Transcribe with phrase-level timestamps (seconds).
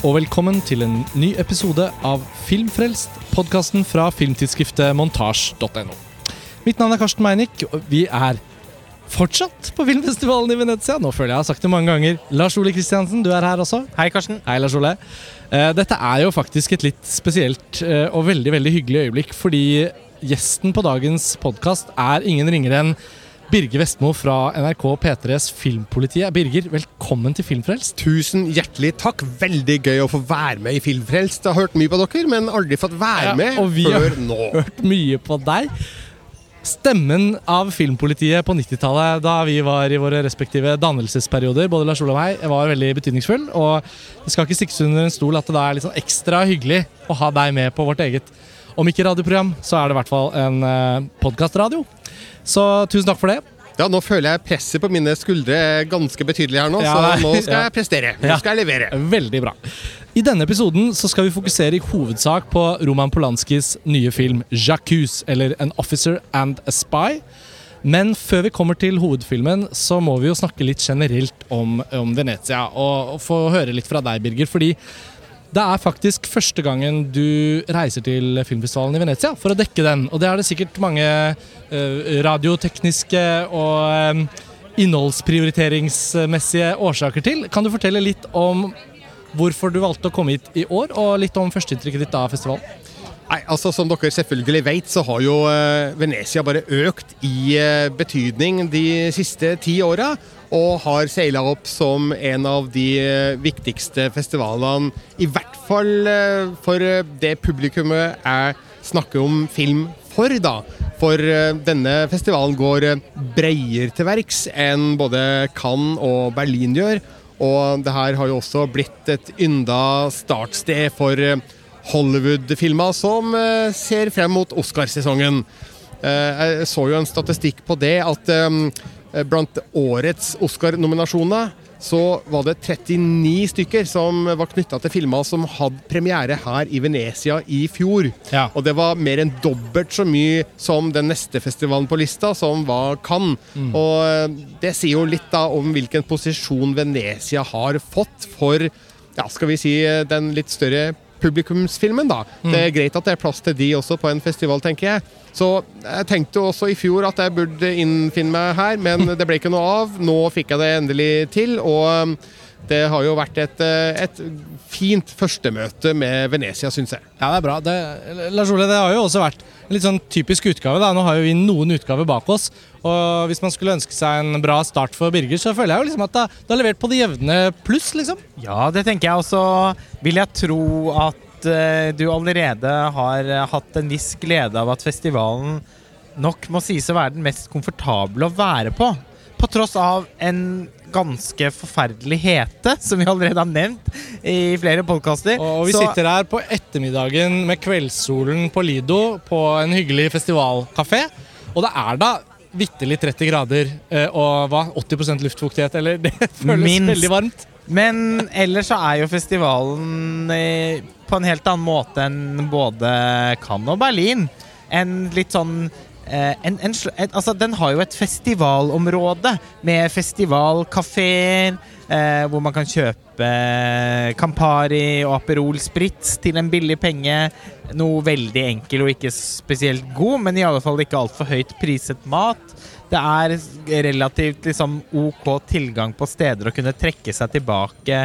[0.00, 5.92] og velkommen til en ny episode av Filmfrelst, podkasten fra filmtidsskriftet montasj.no.
[6.64, 8.38] Mitt navn er Karsten Meinick, og vi er
[9.12, 10.96] fortsatt på filmfestivalen i Venezia.
[11.02, 12.16] Nå føler jeg jeg har sagt det mange ganger.
[12.32, 13.82] Lars Ole Kristiansen, du er her også.
[13.98, 14.40] Hei, Karsten.
[14.46, 14.94] Hei, Lars Ole.
[15.52, 19.64] Eh, Dette er jo faktisk et litt spesielt eh, og veldig veldig hyggelig øyeblikk, fordi
[20.24, 22.94] gjesten på dagens podkast er ingen ringere enn
[23.50, 26.30] Birger Vestmo fra NRK P3s Filmpolitiet.
[26.34, 27.96] Birger, velkommen til Filmfrelst.
[27.98, 29.24] Tusen hjertelig takk.
[29.40, 31.48] Veldig gøy å få være med i Filmfrelst.
[31.48, 33.98] Jeg har hørt mye på dere, men aldri fått være Ja, med og vi har-
[34.06, 34.38] før nå.
[34.60, 35.66] hørt mye på deg.
[36.62, 42.12] Stemmen av filmpolitiet på 90-tallet, da vi var i våre respektive dannelsesperioder, både Lars Ole
[42.12, 43.48] og meg, var veldig betydningsfull.
[43.56, 43.82] Og
[44.26, 46.84] det skal ikke stikkes under en stol at det da er litt sånn ekstra hyggelig
[47.10, 48.30] å ha deg med på vårt eget
[48.80, 51.82] Om ikke radioprogram, så er det i hvert fall en uh, podkastradio.
[52.48, 53.42] Så tusen takk for det.
[53.76, 57.20] Ja, Nå føler jeg presset på mine skuldre er ganske betydelig her nå, Ja, så
[57.22, 57.60] nå skal ja.
[57.66, 58.14] jeg prestere.
[58.20, 58.88] Nå skal jeg levere.
[59.12, 59.54] Veldig bra.
[60.16, 65.22] I denne episoden så skal vi fokusere i hovedsak på Roman Polanskis nye film 'Jacques',
[65.28, 67.20] eller 'An Officer and a Spy'.
[67.82, 72.16] Men før vi kommer til hovedfilmen, så må vi jo snakke litt generelt om, om
[72.16, 72.66] Venezia.
[72.68, 74.50] Og, og få høre litt fra deg, Birger.
[74.50, 74.74] Fordi
[75.50, 80.04] det er faktisk første gangen du reiser til filmfestivalen i Venezia for å dekke den.
[80.14, 84.22] Og det er det sikkert mange eh, radiotekniske og eh,
[84.84, 87.48] innholdsprioriteringsmessige årsaker til.
[87.50, 88.68] Kan du fortelle litt om
[89.34, 92.62] hvorfor du valgte å komme hit i år, og litt om førsteinntrykket ditt av festivalen?
[93.30, 97.58] Nei, altså Som dere selvfølgelig vet, så har jo eh, Venezia bare økt i
[97.98, 100.14] betydning de siste ti åra.
[100.50, 104.90] Og har seila opp som en av de eh, viktigste festivalene,
[105.22, 108.56] i hvert fall eh, for eh, det publikummet jeg
[108.90, 110.56] snakker om film for, da.
[110.98, 111.22] For
[111.64, 112.88] denne festivalen går
[113.36, 115.20] bredere til verks enn både
[115.56, 116.98] Cannes og Berlin gjør.
[117.40, 121.14] Og det her har jo også blitt et ynda startsted for
[121.92, 123.32] Hollywood-filmer som
[123.76, 125.44] ser frem mot Oscarsesongen.
[126.02, 128.34] Jeg så jo en statistikk på det at
[129.26, 131.50] blant årets Oscar-nominasjoner
[131.80, 136.80] så var det 39 stykker som var knytta til filmer som hadde premiere her i
[136.84, 138.10] Venezia i fjor.
[138.30, 138.48] Ja.
[138.54, 142.66] Og det var mer enn dobbelt så mye som den neste festivalen på lista, som
[142.68, 143.40] var Cannes.
[143.72, 144.26] Og eh,
[144.62, 149.58] det sier jo litt da om hvilken posisjon Venezia har fått for ja, skal vi
[149.60, 150.90] si eh, den litt større
[151.22, 152.24] publikumsfilmen, da.
[152.42, 155.04] Det er greit at det er plass til de også på en festival, tenker jeg.
[155.36, 159.38] Så jeg tenkte også i fjor at jeg burde innfinne meg her, men det ble
[159.38, 159.98] ikke noe av.
[160.02, 162.16] Nå fikk jeg det endelig til, og
[162.68, 164.20] det har jo vært et, eh, et
[164.70, 167.02] fint førstemøte med Venezia, syns jeg.
[167.18, 167.56] Ja, det er bra.
[167.64, 167.74] Det,
[168.34, 170.78] Lars Ole, det har jo også vært en litt sånn typisk utgave.
[170.78, 170.92] da.
[170.94, 172.50] Nå har jo vi noen utgaver bak oss.
[172.80, 175.88] Og hvis man skulle ønske seg en bra start for Birger, så føler jeg jo
[175.90, 178.22] liksom at det det har levert på det jevne pluss, liksom.
[178.42, 179.42] Ja, det tenker jeg også.
[180.02, 180.62] Vil jeg tro
[181.08, 185.60] at uh, du allerede har eh, hatt en viss glede av at festivalen
[186.20, 188.90] nok må sies å være den mest komfortable å være på.
[189.40, 193.86] På tross av en ganske forferdelig hete, som vi allerede har nevnt
[194.26, 195.40] i flere podkaster.
[195.40, 201.06] Og vi sitter her på ettermiddagen med kveldssolen på Lido på en hyggelig festivalkafé.
[201.54, 202.10] Og det er da
[202.50, 206.92] vitterlig 30 grader eh, og hva, 80% luftfuktighet, eller det føles Minst.
[206.96, 207.46] veldig varmt.
[207.70, 212.90] Men ellers så er jo festivalen eh, på en helt annen måte enn både
[213.44, 214.26] Cannes og Berlin.
[214.70, 215.70] En litt sånn
[216.06, 219.34] en, en, sl- altså, Den har jo et festivalområde
[219.66, 221.58] med festivalkafeer,
[221.90, 223.28] eh, hvor man kan kjøpe
[224.18, 227.28] Campari og Aperol Spritz til en billig penge.
[227.78, 232.02] Noe veldig enkel og ikke spesielt god, men i alle fall ikke altfor høyt priset
[232.10, 232.42] mat.
[232.90, 233.36] Det er
[233.86, 238.00] relativt liksom, ok tilgang på steder å kunne trekke seg tilbake.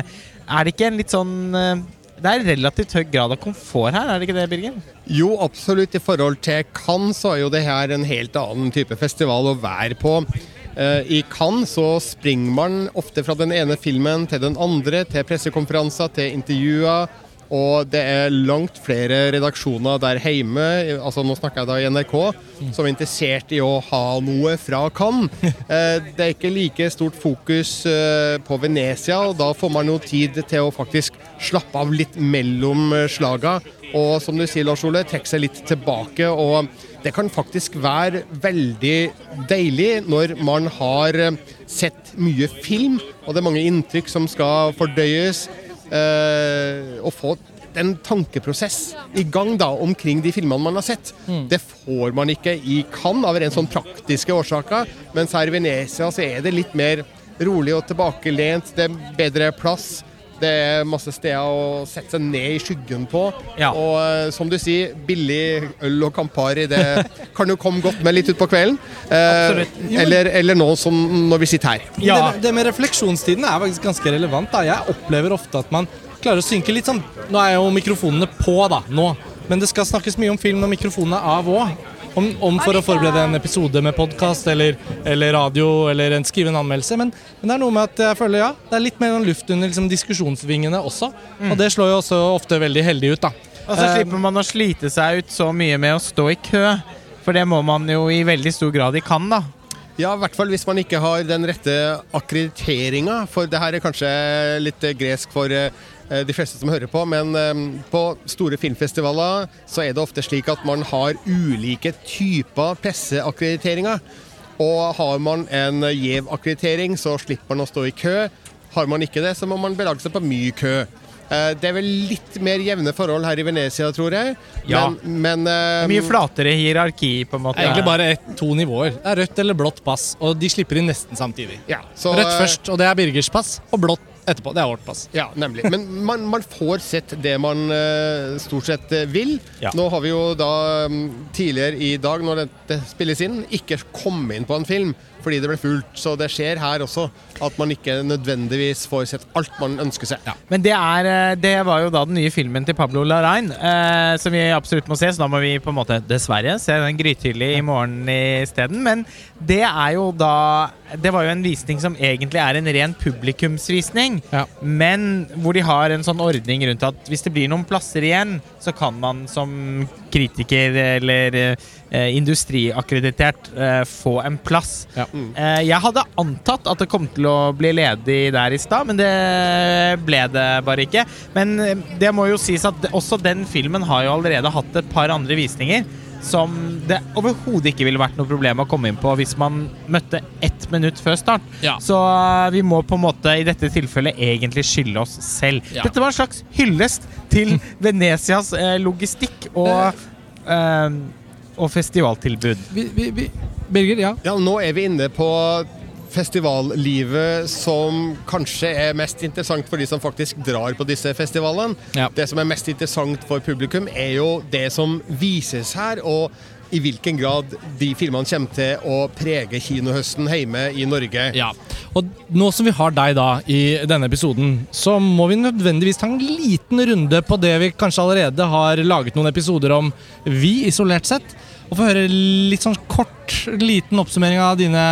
[0.45, 1.79] Er det ikke en litt sånn eh,
[2.15, 4.75] Det er relativt høy grad av komfort her, er det ikke det, Birger?
[5.11, 5.97] Jo, absolutt.
[5.97, 9.57] I forhold til Cannes så er jo det her en helt annen type festival å
[9.59, 10.21] være på.
[10.75, 15.27] Eh, I Cannes så springer man ofte fra den ene filmen til den andre, til
[15.27, 17.11] pressekonferanser, til intervjuer.
[17.53, 20.63] Og det er langt flere redaksjoner der hjemme,
[20.97, 22.15] altså nå snakker jeg da i NRK,
[22.73, 25.29] som er interessert i å ha noe fra Cannes.
[25.65, 29.95] Eh, Det er ikke like stort fokus eh, på Venezia, og da får man jo
[30.01, 33.57] tid til å faktisk slappe av litt mellom eh, slaga.
[33.95, 36.27] Og som du sier, Lars Ole, trekke seg litt tilbake.
[36.29, 36.67] Og
[37.05, 38.97] det kan faktisk være veldig
[39.49, 41.17] deilig når man har
[41.69, 45.45] sett mye film, og det er mange inntrykk som skal fordøyes.
[45.91, 47.35] Eh, å få
[47.75, 51.11] en tankeprosess i gang da, omkring de filmene man har sett.
[51.51, 56.07] Det får man ikke i Cannes av rent sånn praktiske årsaker, mens her i Venezia
[56.11, 57.03] så er det litt mer
[57.43, 58.71] rolig og tilbakelent.
[58.77, 60.03] Det er bedre plass.
[60.39, 63.21] Det er masse steder å sette seg ned i skyggen på.
[63.59, 63.69] Ja.
[63.71, 66.81] Og eh, som du sier, billig øl og Campari det
[67.37, 68.79] kan jo komme godt med litt utpå kvelden.
[69.07, 69.63] Eh,
[70.03, 70.95] eller, eller nå som
[71.29, 71.87] når vi sitter her.
[72.03, 72.17] Ja.
[72.33, 74.51] Det, det med refleksjonstiden er faktisk ganske relevant.
[74.51, 74.65] da.
[74.67, 75.87] Jeg opplever ofte at man
[76.21, 79.11] klarer å synke litt sånn Nå er jo mikrofonene på, da, nå.
[79.49, 81.85] Men det skal snakkes mye om film når mikrofonene er av òg.
[82.15, 86.47] Om, om for å forberede en episode med podkast eller, eller radio eller en skrive
[86.47, 86.95] en anmeldelse.
[87.01, 89.27] Men, men det er noe med at jeg føler ja, det er litt mer sånn
[89.27, 91.09] luft under liksom, diskusjonsvingene også.
[91.49, 93.33] Og det slår jo også ofte veldig heldig ut, da.
[93.65, 96.37] Og så Eh, slipper man å slite seg ut så mye med å stå i
[96.39, 96.63] kø.
[97.25, 99.41] For det må man jo i veldig stor grad i kan, da.
[99.99, 101.73] Ja, i hvert fall hvis man ikke har den rette
[102.15, 103.25] akkrediteringa.
[103.31, 104.09] For det her er kanskje
[104.63, 105.71] litt gresk for eh,
[106.27, 107.01] de fleste som hører på.
[107.09, 112.75] Men eh, på store filmfestivaler så er det ofte slik at man har ulike typer
[112.83, 113.99] presseakkrediteringer.
[114.63, 118.27] Og har man en gjev akkreditering, så slipper man å stå i kø.
[118.75, 120.77] Har man ikke det, så må man belage seg på mye kø.
[121.25, 124.35] Eh, Det er vel litt mer jevne forhold her i Venezia, tror jeg.
[124.69, 124.85] Ja.
[125.03, 127.63] Men, men eh, Mye flatere hierarki, på en måte.
[127.65, 128.93] Egentlig bare et, to nivåer.
[128.95, 131.59] Det er rødt eller blått pass, og de slipper inn nesten samtidig.
[131.71, 134.53] ja, så, Rødt eh, først, og det er Birgers pass, og blått etterpå.
[134.55, 135.05] Det er vårt pass.
[135.15, 135.65] Ja, nemlig.
[135.71, 139.37] Men man, man får sett det man uh, stort sett eh, vil.
[139.63, 139.73] Ja.
[139.77, 140.51] Nå har vi jo da
[140.91, 141.05] mm,
[141.35, 144.95] tidligere i dag, når dette spilles inn, ikke kommet inn på en film
[145.25, 145.91] fordi det ble fullt.
[145.97, 147.07] Så det skjer her også
[147.43, 150.29] at man ikke nødvendigvis får sett alt man ønsker seg.
[150.51, 154.15] Men det, er, eh, det var jo da den nye filmen til Pablo Larrain, eh,
[154.21, 155.11] som vi absolutt må se.
[155.11, 158.83] Så da må vi på en måte dessverre se den grytidlig i morgen isteden.
[158.85, 159.05] Men
[159.39, 164.19] det er jo da Det var jo en visning som egentlig er en ren publikumsvisning.
[164.31, 164.45] Ja.
[164.61, 168.37] Men hvor de har en sånn ordning rundt at hvis det blir noen plasser igjen,
[168.61, 169.49] så kan man som
[170.13, 171.35] kritiker eller
[171.89, 174.87] eh, industriakkreditert eh, få en plass.
[174.95, 175.07] Ja.
[175.15, 178.99] Eh, jeg hadde antatt at det kom til å bli ledig der i stad, men
[178.99, 179.11] det
[180.05, 181.05] ble det bare ikke.
[181.35, 184.91] Men eh, det må jo sies at også den filmen har jo allerede hatt et
[184.93, 185.85] par andre visninger.
[186.25, 186.55] Som
[186.89, 190.63] det overhodet ikke ville vært noe problem å komme inn på hvis man møtte ett
[190.73, 191.43] minutt før start.
[191.61, 191.75] Ja.
[191.83, 195.65] Så eh, vi må på en måte i dette tilfellet egentlig skylde oss selv.
[195.75, 195.85] Ja.
[195.85, 200.07] Dette var en slags hyllest til Venetias eh, logistikk og,
[200.49, 200.97] eh,
[201.55, 202.65] og festivaltilbud.
[202.73, 203.29] Vi, vi, vi,
[203.67, 204.13] Birger, ja.
[204.25, 205.27] Ja, nå er vi inne på
[206.15, 211.75] festivallivet som kanskje er mest interessant for de som faktisk drar på disse festivalene.
[211.97, 212.07] Ja.
[212.13, 216.31] Det som er mest interessant for publikum, er jo det som vises her, og
[216.73, 221.27] i hvilken grad de filmene kommer til å prege kinohøsten hjemme i Norge.
[221.37, 221.51] Ja,
[221.95, 226.09] og nå som vi har deg da i denne episoden, så må vi nødvendigvis ta
[226.09, 229.93] en liten runde på det vi kanskje allerede har laget noen episoder om,
[230.25, 231.37] vi isolert sett.
[231.69, 234.85] Og få høre litt sånn kort, liten oppsummering av dine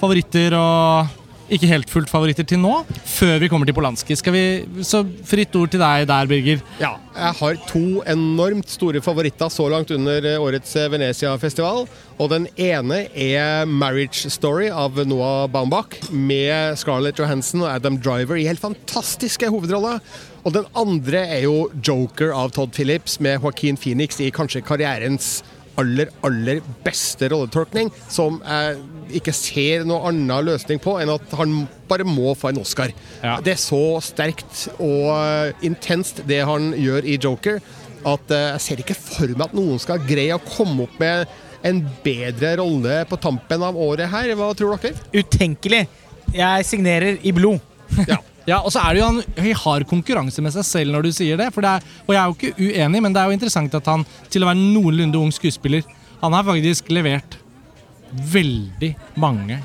[0.00, 1.20] favoritter og
[1.52, 2.72] ikke helt fullt favoritter til nå,
[3.04, 4.16] før vi kommer til Polanski.
[4.16, 4.44] Skal vi,
[4.86, 6.62] så fritt ord til deg der, Birger.
[6.80, 11.84] Ja, jeg har to enormt store favoritter så langt under årets Venezia-festival.
[12.16, 18.36] Og den ene er 'Marriage Story' av Noah Baumbach, med Scarlett Johansson og Adam Driver
[18.36, 20.00] i helt fantastiske hovedroller.
[20.44, 25.42] Og den andre er jo 'Joker' av Todd Phillips, med Joaquin Phoenix i kanskje karrierens
[25.80, 31.64] aller, aller beste rolletolkning, som jeg ikke ser noen annen løsning på enn at han
[31.90, 32.92] bare må få en Oscar.
[33.22, 33.38] Ja.
[33.44, 37.60] Det er så sterkt og eh, intenst det han gjør i Joker,
[38.04, 41.26] at eh, jeg ser ikke for meg at noen skal greie å komme opp med
[41.64, 44.34] en bedre rolle på tampen av året her.
[44.36, 45.00] Hva tror dere?
[45.16, 45.86] Utenkelig.
[46.34, 47.62] Jeg signerer i blod.
[48.08, 48.20] Ja.
[48.48, 51.40] Ja, og så er det jo Han har konkurranse med seg selv når du sier
[51.40, 51.50] det.
[51.54, 53.92] For det er, og jeg er jo ikke uenig, men det er jo interessant at
[53.92, 55.84] han til å være noenlunde ung skuespiller
[56.22, 57.38] Han har faktisk levert
[58.14, 59.58] veldig mange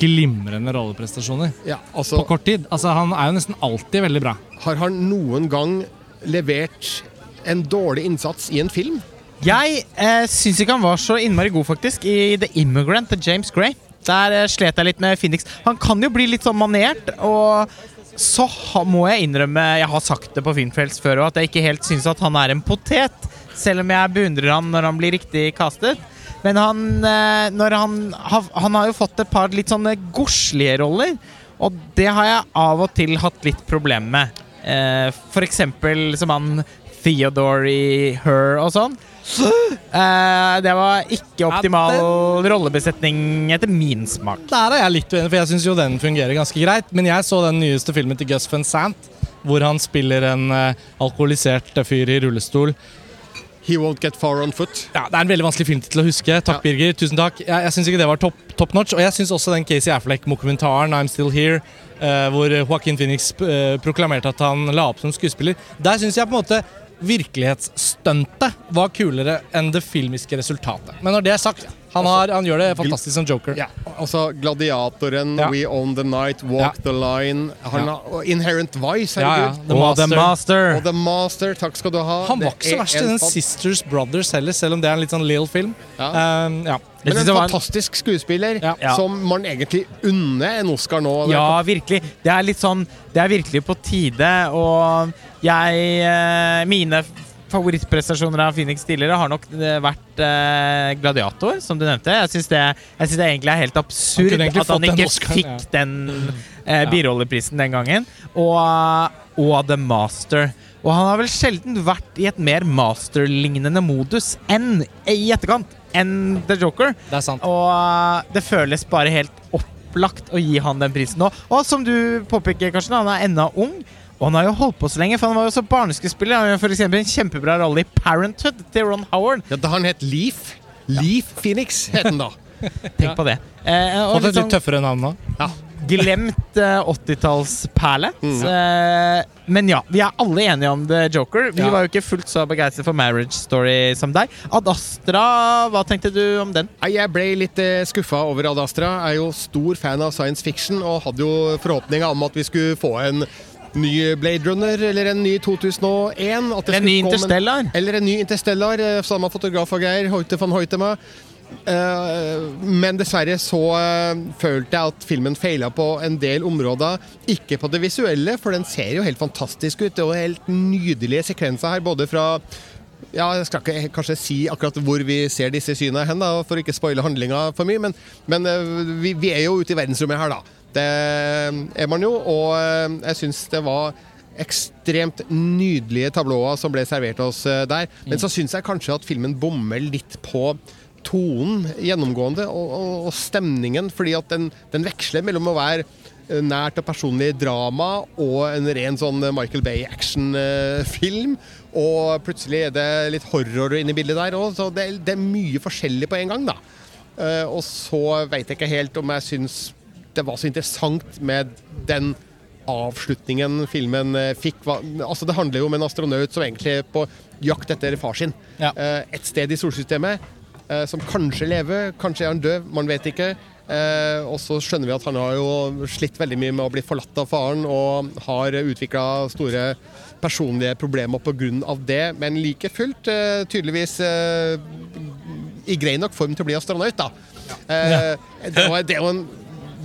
[0.00, 2.64] glimrende rolleprestasjoner ja, på altså, kort tid.
[2.72, 4.36] Altså Han er jo nesten alltid veldig bra.
[4.64, 5.80] har han noen gang
[6.24, 7.02] levert
[7.48, 9.00] en dårlig innsats i en film?
[9.44, 13.52] Jeg eh, syns ikke han var så innmari god, faktisk, i The Immigrant til James
[13.52, 13.72] Gray.
[14.04, 15.46] Der eh, slet jeg litt med Phoenix.
[15.64, 17.72] Han kan jo bli litt sånn manert, og
[18.20, 18.44] så
[18.84, 21.86] må jeg innrømme Jeg har sagt det på Filmfrelst før òg, at jeg ikke helt
[21.86, 23.28] syns at han er en potet.
[23.56, 26.00] Selv om jeg beundrer han når han blir riktig castet.
[26.44, 31.16] Men han, eh, han, han har jo fått et par litt sånne godslige roller,
[31.60, 34.44] og det har jeg av og til hatt litt problemer med.
[34.64, 36.62] Eh, for eksempel som han
[37.00, 38.96] Theodore i Her og sånn.
[39.90, 41.98] Eh, det var ikke optimal
[42.50, 44.42] rollebesetning etter min smak.
[44.50, 46.88] Der er jeg litt uenig, for jeg syns jo den fungerer ganske greit.
[46.94, 49.10] Men jeg så den nyeste filmen til Gus Van Sant,
[49.46, 52.74] hvor han spiller en uh, alkoholisert fyr i rullestol.
[53.66, 54.86] He won't get far on foot.
[54.94, 56.40] Ja, Det er en veldig vanskelig film til å huske.
[56.40, 56.64] Takk, Ja.
[56.64, 56.96] Birger.
[56.96, 57.42] Tusen takk.
[57.44, 58.94] Jeg, jeg syns ikke det var top, top notch.
[58.96, 61.60] Og jeg syns også den Casey Affleck-dokumentaren I'm Still Here,
[62.00, 63.30] uh, hvor Joaquin Phoenix
[63.84, 66.62] proklamerte at han la opp som skuespiller, der syns jeg på en måte
[67.00, 70.98] virkelighetsstuntet var kulere enn det filmiske resultatet.
[71.00, 73.56] Men når det er sagt, han, har, han gjør det fantastisk som joker.
[73.58, 73.66] Ja,
[73.98, 75.48] altså Gladiatoren, Ja.
[75.50, 76.82] We Own The Night, Walk Ja.
[76.84, 78.00] The Line han Ja.
[78.12, 79.48] har, Inherent Vice, Ja, ja.
[79.48, 79.68] herregud.
[79.68, 80.16] The Og The Master.
[80.16, 80.76] Master.
[80.76, 82.26] Og The Master, takk skal du ha.
[82.26, 84.92] Han var ikke så er verst i den Sisters Brothers heller, selv om det er
[84.94, 85.74] en litt sånn little film.
[85.98, 86.46] Ja.
[86.46, 86.78] Um, ja.
[87.02, 88.74] Men en fantastisk skuespiller Ja.
[88.80, 88.94] Ja.
[88.94, 91.30] som man egentlig unner en Oscar nå.
[91.32, 92.02] Ja, virkelig.
[92.22, 97.02] Det er litt sånn Det er virkelig på tide, og jeg eh, Mine
[97.50, 102.14] favorittprestasjoner av Phoenix tidligere har nok eh, vært eh, Gladiator, som du nevnte.
[102.22, 102.62] Jeg syns det,
[103.00, 105.58] det egentlig er helt absurd Han at han ikke Oscaren, fikk ja.
[105.74, 105.94] den
[106.64, 108.08] eh, birolleprisen den gangen.
[108.34, 108.56] Og,
[109.40, 110.50] og The Master.
[110.80, 116.40] Og han har vel sjelden vært i et mer master-lignende modus enn i etterkant enn
[116.48, 116.94] The Joker.
[117.10, 117.44] Det sant.
[117.44, 121.28] Og uh, det føles bare helt opplagt å gi han den prisen nå.
[121.50, 123.74] Og som du påpeker, Karsten, han er ennå ung.
[124.20, 126.36] Og han har jo holdt på så lenge, for han var jo også barneskuespiller.
[126.42, 129.40] Han har for eksempel en kjempebra rolle i Parenthood til Ron Howard.
[129.48, 130.54] Ja, da han het Leaf.
[130.92, 132.28] Leaf Phoenix het han da.
[133.00, 133.38] Tenk på det.
[133.64, 135.14] Eh, og Fått et litt sånn tøffere navn nå.
[135.40, 135.48] Ja.
[135.88, 138.10] glemt eh, 80-tallsperle.
[138.20, 138.42] Mm.
[138.46, 141.48] Eh, men ja, vi er alle enige om The Joker.
[141.56, 141.70] Vi Ja.
[141.72, 144.28] var jo ikke fullt så begeistret for Marriage Story som deg.
[144.52, 145.24] Ad Astra,
[145.72, 146.68] hva tenkte du om den?
[146.84, 148.92] Jeg ble litt eh, skuffa over Ad Astra.
[149.08, 152.44] Jeg er jo stor fan av science fiction og hadde jo forhåpninger om at vi
[152.46, 153.24] skulle få en
[153.74, 156.52] ny Blade Runner eller en ny 2001.
[156.56, 157.70] At det Eller en ny Interstellar?
[157.74, 158.78] eller en ny Interstellar.
[158.80, 160.08] eh, Samme fotograf og greier.
[160.10, 160.96] Hoite van Hoitema.
[161.66, 167.00] Uh, men dessverre så uh, følte jeg at filmen feila på en del områder.
[167.26, 169.90] Ikke på det visuelle, for den ser jo helt fantastisk ut.
[169.96, 172.38] Det er jo helt nydelige sekvenser her, både fra
[173.10, 176.60] ja, Jeg skal ikke kanskje si akkurat hvor vi ser disse synene hen, da, for
[176.60, 177.96] ikke spoile handlinga for mye, men,
[178.30, 178.46] men
[179.02, 180.59] vi, vi er jo ute i verdensrommet her, da.
[180.74, 180.86] Det
[181.82, 183.96] er man jo, og eh, jeg syns det var
[184.40, 187.90] ekstremt nydelige tablåer som ble servert oss eh, der.
[188.06, 190.54] Men så syns jeg kanskje at filmen bommer litt på
[191.06, 195.86] tonen gjennomgående, og, og, og stemningen, fordi at den, den veksler mellom å være
[196.28, 201.38] eh, nært og personlig drama og en ren sånn Michael Bay-actionfilm.
[201.80, 205.24] Og plutselig er det litt horror inne i bildet der òg, så det, det er
[205.24, 206.56] mye forskjellig på en gang, da.
[207.20, 209.60] Eh, og så veit jeg ikke helt om jeg syns
[210.14, 211.54] det var så interessant med
[211.88, 212.14] den
[212.70, 214.62] avslutningen filmen eh, fikk.
[214.66, 217.06] Altså, det handler jo om en astronaut som egentlig er på
[217.42, 218.34] jakt etter far sin.
[218.60, 218.72] Ja.
[218.74, 220.20] Eh, et sted i solsystemet,
[220.68, 223.32] eh, som kanskje lever, kanskje er han død, man vet ikke.
[223.70, 226.84] Eh, og så skjønner vi at han har jo slitt veldig mye med å bli
[226.84, 229.66] forlatt av faren, og har utvikla store
[230.20, 231.74] personlige problemer pga.
[231.86, 233.08] det, men like fullt
[233.48, 234.00] tydeligvis
[235.70, 237.08] i grei nok form til å bli astronaut, da.
[237.70, 238.16] Eh,
[238.50, 239.24] det, var, det er jo en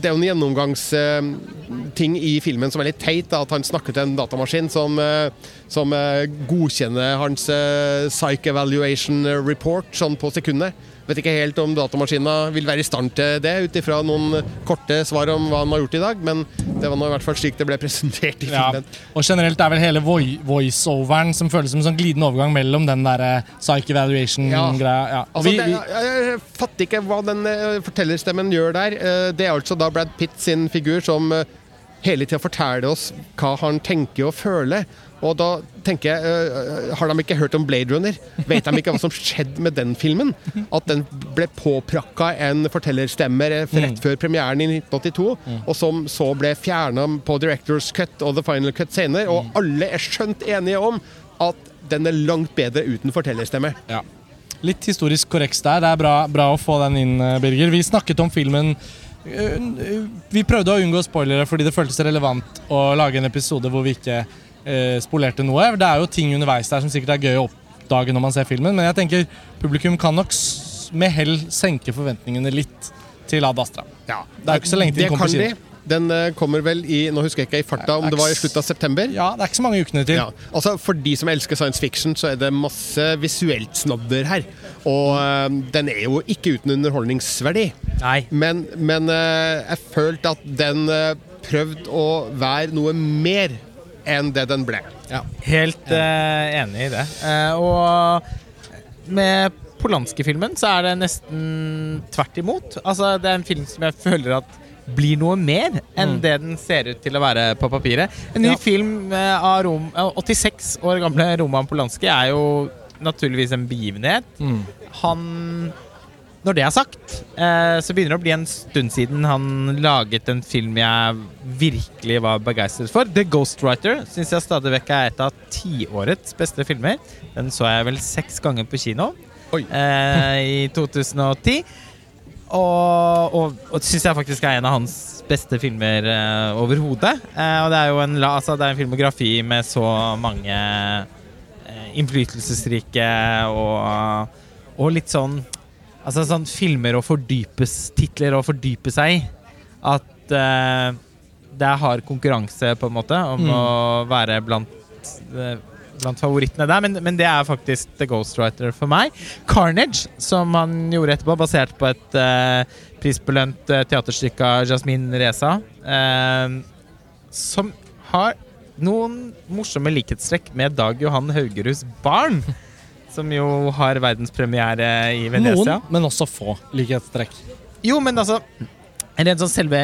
[0.05, 3.31] det er jo en gjennomgangsting i filmen som er litt teit.
[3.33, 5.33] At han snakker til en datamaskin som, eh,
[5.71, 10.77] som eh, godkjenner hans eh, psych evaluation report sånn på sekundet.
[11.05, 15.03] Vet ikke helt om datamaskina vil være i stand til det, ut ifra noen korte
[15.05, 16.39] svar om hva han har gjort i dag, men
[16.81, 18.71] det var nå i hvert fall slik det ble presentert i Ja.
[19.13, 22.88] Og generelt er vel hele voi- voiceoveren som føles som en sånn glidende overgang mellom
[22.89, 25.03] den der eh, psych evaluation-greia.
[25.13, 25.21] Ja.
[25.33, 28.97] Altså, Vi- vi- jeg, jeg fatter ikke hva den eh, fortellerstemmen gjør der.
[28.97, 31.29] Eh, det er altså da Brad Pitt sin figur som
[32.05, 33.09] hele tida forteller oss
[33.39, 34.85] hva han tenker og føler.
[35.25, 35.47] Og da
[35.88, 38.13] tenker jeg, uh, Har de ikke hørt om Blade Runner?
[38.50, 40.33] Vet de ikke hva som skjedde med den filmen?
[40.75, 43.95] At den ble påprakka en fortellerstemme rett Mm.
[44.03, 48.71] før premieren i 1982, og som så ble fjerna på Directors Cut og The Final
[48.75, 49.27] Cut senere.
[49.31, 49.51] Og Mm.
[49.55, 51.01] alle er skjønt enige om
[51.41, 51.55] at
[51.89, 53.74] den er langt bedre uten fortellerstemme.
[53.89, 54.01] Ja.
[54.63, 55.79] Litt historisk korreks der.
[55.81, 57.69] Det er bra, bra å få den inn, eh, Birger.
[57.69, 58.75] Vi snakket om filmen
[59.25, 63.96] Vi prøvde å unngå spoilere fordi det føltes relevant å lage en episode hvor vi
[63.98, 65.72] ikke eh, spolerte noe.
[65.79, 68.48] Det er jo ting underveis der som sikkert er gøy å oppdage når man ser
[68.50, 69.25] filmen, men jeg tenker
[69.62, 70.34] publikum kan nok
[70.96, 72.91] med hell senke forventningene litt
[73.29, 73.86] til Ad Astra.
[74.08, 75.72] Ja, Det er jo ikke så lenge til den kommer på de.
[75.86, 78.38] Den eh, kommer vel i Nå husker jeg ikke i farta om det var i
[78.38, 79.12] slutten av september.
[79.13, 80.17] Ja, det er ikke så mange ukene til.
[80.17, 84.48] Ja, altså For de som elsker science fiction, så er det masse visuelt snadder her.
[84.86, 87.68] Og eh, den er jo ikke uten underholdningsverdi.
[88.01, 88.20] Nei.
[88.30, 91.13] Men, men eh, jeg følte at den uh,
[91.46, 92.06] prøvde å
[92.38, 93.54] være noe mer
[94.06, 94.82] enn det den ble.
[95.46, 97.06] Helt uh, enig i det.
[97.25, 101.42] Uh, og med Polanski-filmen så er det nesten
[102.13, 102.77] tvert imot.
[102.84, 104.62] Altså, det er en film som jeg føler at
[104.96, 108.13] blir noe mer enn det den ser ut til å være på papiret.
[108.38, 108.58] En ny Ja.
[108.62, 112.70] film eh, av Rom, eh, 86 år gamle Roman Polanski er jo
[113.03, 114.23] naturligvis en begivenhet.
[114.39, 114.61] Mm.
[115.01, 115.25] Han
[116.45, 120.29] Når det er sagt, eh, så begynner det å bli en stund siden han laget
[120.29, 121.15] en film jeg
[121.57, 123.09] virkelig var begeistret for.
[123.09, 127.01] The Ghostwriter syns jeg stadig vekk er et av tiårets beste filmer.
[127.33, 129.15] Den så jeg vel seks ganger på kino
[129.57, 131.63] eh, i 2010.
[132.55, 134.93] Og, og, og syns jeg faktisk er en av hans
[135.25, 137.15] beste filmer eh, overhodet.
[137.33, 139.81] Eh, og det er jo en, altså, det er en filmografi med så
[140.21, 140.53] mange
[142.01, 143.09] innflytelsesrike
[143.51, 144.39] og,
[144.77, 145.39] og litt sånn
[146.05, 149.21] Altså sånn filmer å fordypes Titler å fordype seg i.
[149.81, 150.91] At uh,
[151.57, 153.49] det er hard konkurranse, på en måte, om Mm.
[153.49, 153.63] å
[154.11, 154.69] være blant
[155.33, 155.55] uh,
[155.95, 159.15] Blant favorittene der, men, men det er faktisk The Ghostwriter for meg.
[159.47, 162.67] Carnage, som han gjorde etterpå, basert på et uh,
[163.01, 165.53] prisbelønt uh, teaterstykke av Jasmin Reza.
[165.87, 166.59] uh,
[167.31, 167.71] som
[168.11, 168.35] har
[168.82, 172.41] noen morsomme likhetstrekk med Dag Johan Haugeruds barn.
[173.15, 175.77] Som jo har verdenspremiere i Venezia.
[175.79, 177.32] Noen, men også få likhetstrekk.
[177.86, 178.41] Jo, men altså
[179.15, 179.79] Rent sånn selve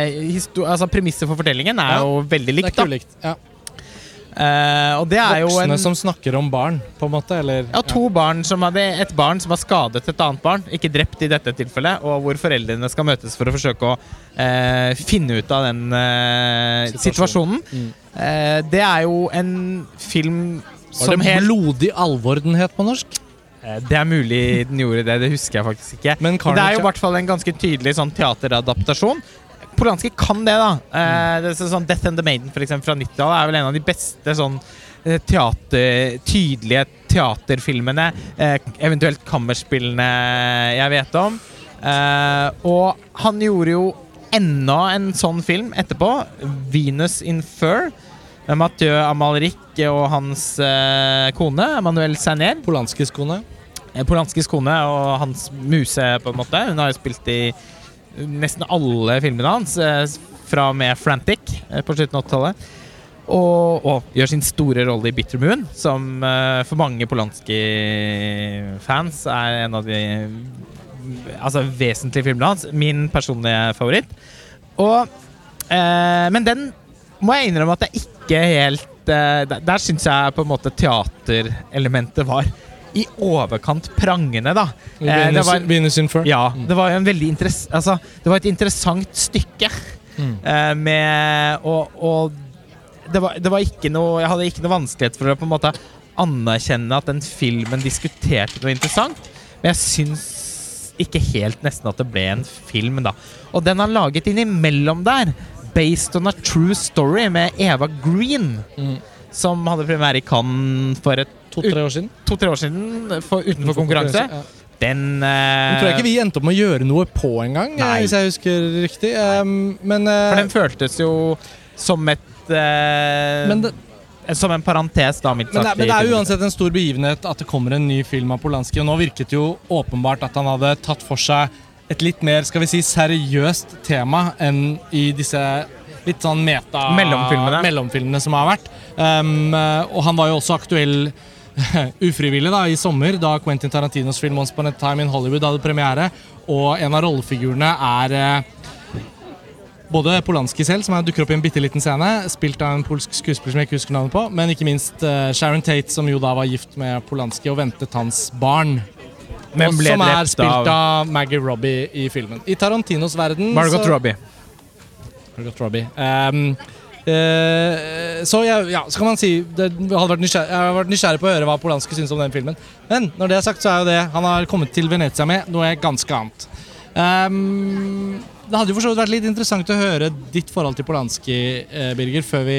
[0.67, 2.75] altså Premisset for fortellingen er Ja, jo veldig Det er likt.
[2.75, 3.13] da ulikt.
[3.23, 3.35] Ja.
[4.31, 7.35] Eh, og det er jo Voksne en som snakker om barn, på en måte.
[7.41, 10.91] Eller, ja, to barn som hadde Et barn som har skadet et annet barn, ikke
[10.93, 13.97] drept i dette tilfellet, og hvor foreldrene skal møtes for å forsøke å
[14.39, 17.59] eh, finne ut av den eh, Situasjonen.
[17.59, 17.65] situasjonen.
[17.71, 17.89] Mm.
[18.15, 19.51] Eh, det er jo en
[19.99, 23.19] film Var som det helt Blodig alvor den het på norsk?
[23.63, 26.15] Eh, Det er mulig den gjorde det, det husker jeg faktisk ikke.
[26.23, 29.19] Men Men det er jo i hvert fall en ganske tydelig sånn teateradaptasjon.
[29.81, 30.73] Polanski kan det, da.
[30.93, 33.77] Eh, det sånn Death and the Maiden for eksempel, fra 90-tallet er vel en av
[33.77, 40.07] de beste sånn eh, teater, tydelige teaterfilmene, eh, eventuelt kammerspillene
[40.77, 41.41] jeg vet om.
[41.81, 43.83] Eh, og han gjorde jo
[44.37, 46.11] enda en sånn film etterpå,
[46.69, 47.89] 'Venus in Fur',
[48.45, 50.45] med Mathieu Amalric og hans
[51.37, 53.41] kone, Manuel Sainer, Polanskis kone.
[54.07, 56.67] Polanskis kone og hans muse, på en måte.
[56.69, 57.41] Hun har jo spilt i
[58.17, 60.05] nesten alle filmene hans, eh,
[60.49, 62.55] fra og med 'Frantic' eh, på slutten av 80-tallet.
[63.31, 69.65] Og, og gjør sin store rolle i 'Bitter Moon', som uh, for mange Polanski-fans er
[69.65, 70.27] en av de
[71.39, 72.65] altså, vesentlige filmene hans.
[72.73, 74.09] Min personlige favoritt.
[74.81, 75.07] Og,
[75.69, 76.73] uh, men den
[77.21, 80.69] må jeg innrømme at jeg ikke helt uh, Der, der syns jeg på en måte
[80.73, 82.45] teaterelementet var
[82.97, 84.67] i overkant prangende, da.
[84.99, 85.63] Eh, det var,
[86.27, 87.31] ja, det var en veldig
[87.71, 89.69] altså, Det var et interessant stykke.
[90.17, 90.33] Mm.
[90.43, 92.33] eh, med Og, og
[93.13, 95.53] det, var, det var ikke noe Jeg hadde ikke noe vanskelighet for å på en
[95.53, 95.71] måte
[96.19, 99.17] anerkjenne at den filmen diskuterte noe interessant.
[99.61, 100.25] Men jeg syns
[101.01, 103.13] ikke helt nesten at det ble en film, da.
[103.55, 105.31] Og den han laget innimellom der,
[105.73, 108.97] based on a true story, med Eva Green, Mm.
[109.31, 112.09] som hadde premiere i Cannes for et To-tre år siden.
[112.27, 114.25] to-tre år siden, for, utenfor konkurranse.
[114.31, 114.41] Ja.
[114.81, 115.77] Den uh...
[115.77, 118.01] tror jeg ikke vi endte opp med å gjøre noe på engang, eh, Nei.
[118.01, 119.13] hvis jeg husker riktig.
[119.13, 120.31] Um, men uh...
[120.31, 121.11] For den føltes jo
[121.77, 123.49] som et uh...
[123.51, 123.73] men, det,
[124.37, 127.27] Som en parentes, da, Mitt men, det, men det er jo uansett en stor begivenhet
[127.29, 130.39] at det kommer en ny film av Polanski, og nå virket det jo åpenbart at
[130.39, 131.51] han hadde tatt for seg
[131.91, 135.41] et litt mer skal vi si, seriøst tema enn i disse
[136.05, 137.59] litt sånn meta Mellomfilmene.
[137.61, 138.69] mellomfilmene som har vært.
[138.95, 141.11] Um, og han var jo også aktuell
[142.09, 145.63] ufrivillig da, i sommer, da Quentin Tarantinos film 'Once Upon a Time in Hollywood' hadde
[145.63, 146.09] premiere.
[146.47, 148.43] Og en av rollefigurene er eh,
[149.91, 153.13] både Polanski selv, som dukker opp i en bitte liten scene, spilt av en polsk
[153.13, 156.19] skuespiller som jeg ikke husker navnet på, men ikke minst eh, Sharon Tate, som jo
[156.21, 158.79] da var gift med Polanski og ventet hans barn.
[159.51, 162.39] Men og ble som er spilt av Maggie Robbie i filmen.
[162.47, 164.15] I Tarantinos verden Margot så, Robbie.
[165.35, 165.87] Margot Robbie.
[165.99, 166.53] Ehm,
[167.09, 171.33] eh, så jeg, ja, så kan man si det, jeg, har vært nysgjerrig på å
[171.33, 172.57] høre hva Polanski syns om den filmen.
[172.91, 175.49] Men når det er sagt, så er jo det han har kommet til Venezia med,
[175.53, 176.47] noe ganske annet.
[176.91, 178.19] Um,
[178.51, 181.37] det hadde jo for så vidt vært litt interessant å høre ditt forhold til Polanski,
[181.63, 182.57] eh, Birger, før vi,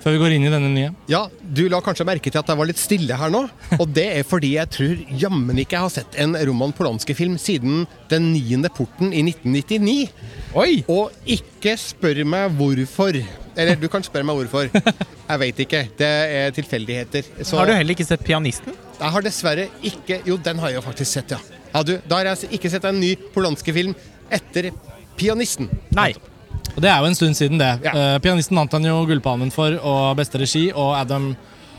[0.00, 0.92] før vi går inn i denne nye.
[1.12, 3.42] Ja, du la kanskje merke til at jeg var litt stille her nå.
[3.76, 7.84] Og det er fordi jeg tror jammen ikke jeg har sett en Roman Polanski-film siden
[8.08, 9.98] Den niende porten i 1999.
[10.56, 10.70] Oi!
[10.88, 13.20] Og ikke spør meg hvorfor.
[13.56, 14.68] Eller du kan spørre meg hvorfor.
[15.26, 15.86] Jeg veit ikke.
[15.98, 16.08] Det
[16.40, 17.30] er tilfeldigheter.
[17.42, 18.76] Så Har du heller ikke sett Pianisten?
[18.96, 21.40] jeg har dessverre ikke Jo, den har jeg jo faktisk sett, ja.
[21.74, 23.92] ja du, da har jeg ikke sett en ny polanske film
[24.32, 24.70] etter
[25.16, 25.68] Pianisten.
[25.96, 26.12] Nei.
[26.74, 27.70] Og det er jo en stund siden, det.
[27.86, 27.92] Ja.
[27.94, 31.30] Uh, pianisten vant han jo Gullpalmen for, og beste regi, og Adam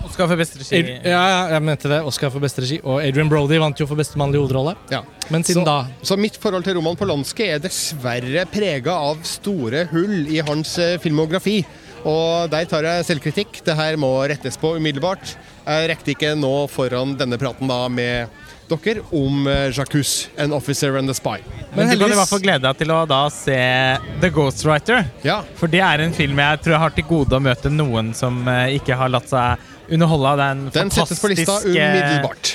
[0.06, 0.78] Oscar for beste regi.
[0.78, 2.00] Ad, ja, ja, jeg mente det.
[2.06, 2.80] Oscar for beste regi.
[2.84, 4.76] Og Adrian Brody vant jo for beste mannlige hovedrolle.
[4.94, 5.04] Ja.
[5.34, 9.88] Men siden Så, da så mitt forhold til Roman Polanski er dessverre prega av store
[9.92, 11.60] hull i hans eh, filmografi.
[12.08, 13.62] Og der tar jeg selvkritikk.
[13.66, 15.36] Det her må rettes på umiddelbart.
[15.68, 20.98] Jeg rekte ikke nå foran denne praten da med dere om eh, Jacques, An Officer
[20.98, 21.40] and a Spy.
[21.76, 23.58] Men, du kan i hvert fall glede deg til å da se
[24.22, 25.06] The Ghostwriter.
[25.24, 28.14] Ja, For det er en film jeg tror jeg har til gode å møte noen
[28.18, 31.46] som eh, ikke har latt seg underholde av den, fantastiske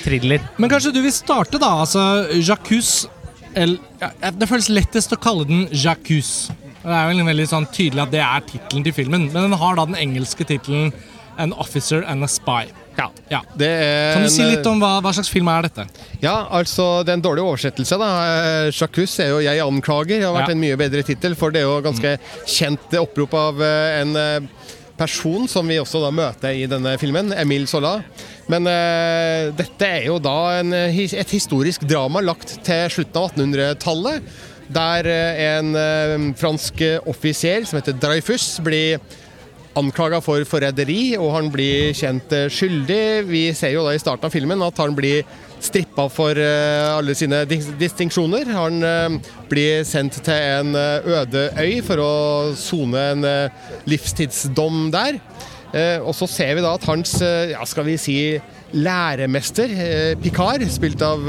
[0.03, 0.41] thriller.
[0.59, 1.71] Men kanskje du vil starte, da?
[1.85, 2.03] Altså,
[2.41, 3.07] Jacques
[3.55, 6.51] el, ja, Det føles lettest å kalle den Jacques.
[6.83, 9.77] Det er vel veldig sånn tydelig at det er tittelen til filmen, men den har
[9.79, 10.93] da den engelske tittelen
[11.41, 12.67] An Officer and a Spy.
[12.99, 13.07] ja.
[13.31, 13.41] Ja.
[13.57, 15.87] Det er Kan du si litt om hva, hva slags film er dette?
[16.21, 17.97] Ja, altså det er en dårlig oversettelse.
[17.99, 18.11] da.
[18.67, 20.21] Eh, Jacques er jo 'Jeg anklager'.
[20.21, 20.53] Det har vært Ja.
[20.53, 24.41] en mye bedre tittel, for det er jo ganske kjent opprop av eh, en eh,
[24.99, 27.99] person som vi også da møter i denne filmen, Emil Sola.
[28.51, 34.33] Men eh, dette er jo da en, et historisk drama lagt til slutten av 1800-tallet.
[34.73, 39.03] Der eh, en eh, fransk offiser som heter Dreyfus blir
[39.79, 43.05] anklaga for forræderi, og han blir kjent skyldig.
[43.31, 45.25] Vi ser jo da i starten av filmen at han blir
[45.63, 48.51] strippa for eh, alle sine dis distinksjoner.
[48.57, 52.13] Han eh, blir sendt til en eh, øde øy for å
[52.59, 53.27] sone en
[53.89, 55.21] livstidsdom der.
[56.05, 57.15] Og så ser vi da at hans,
[57.49, 58.17] ja, skal vi si,
[58.77, 59.71] læremester,
[60.21, 61.25] Picard, spilt av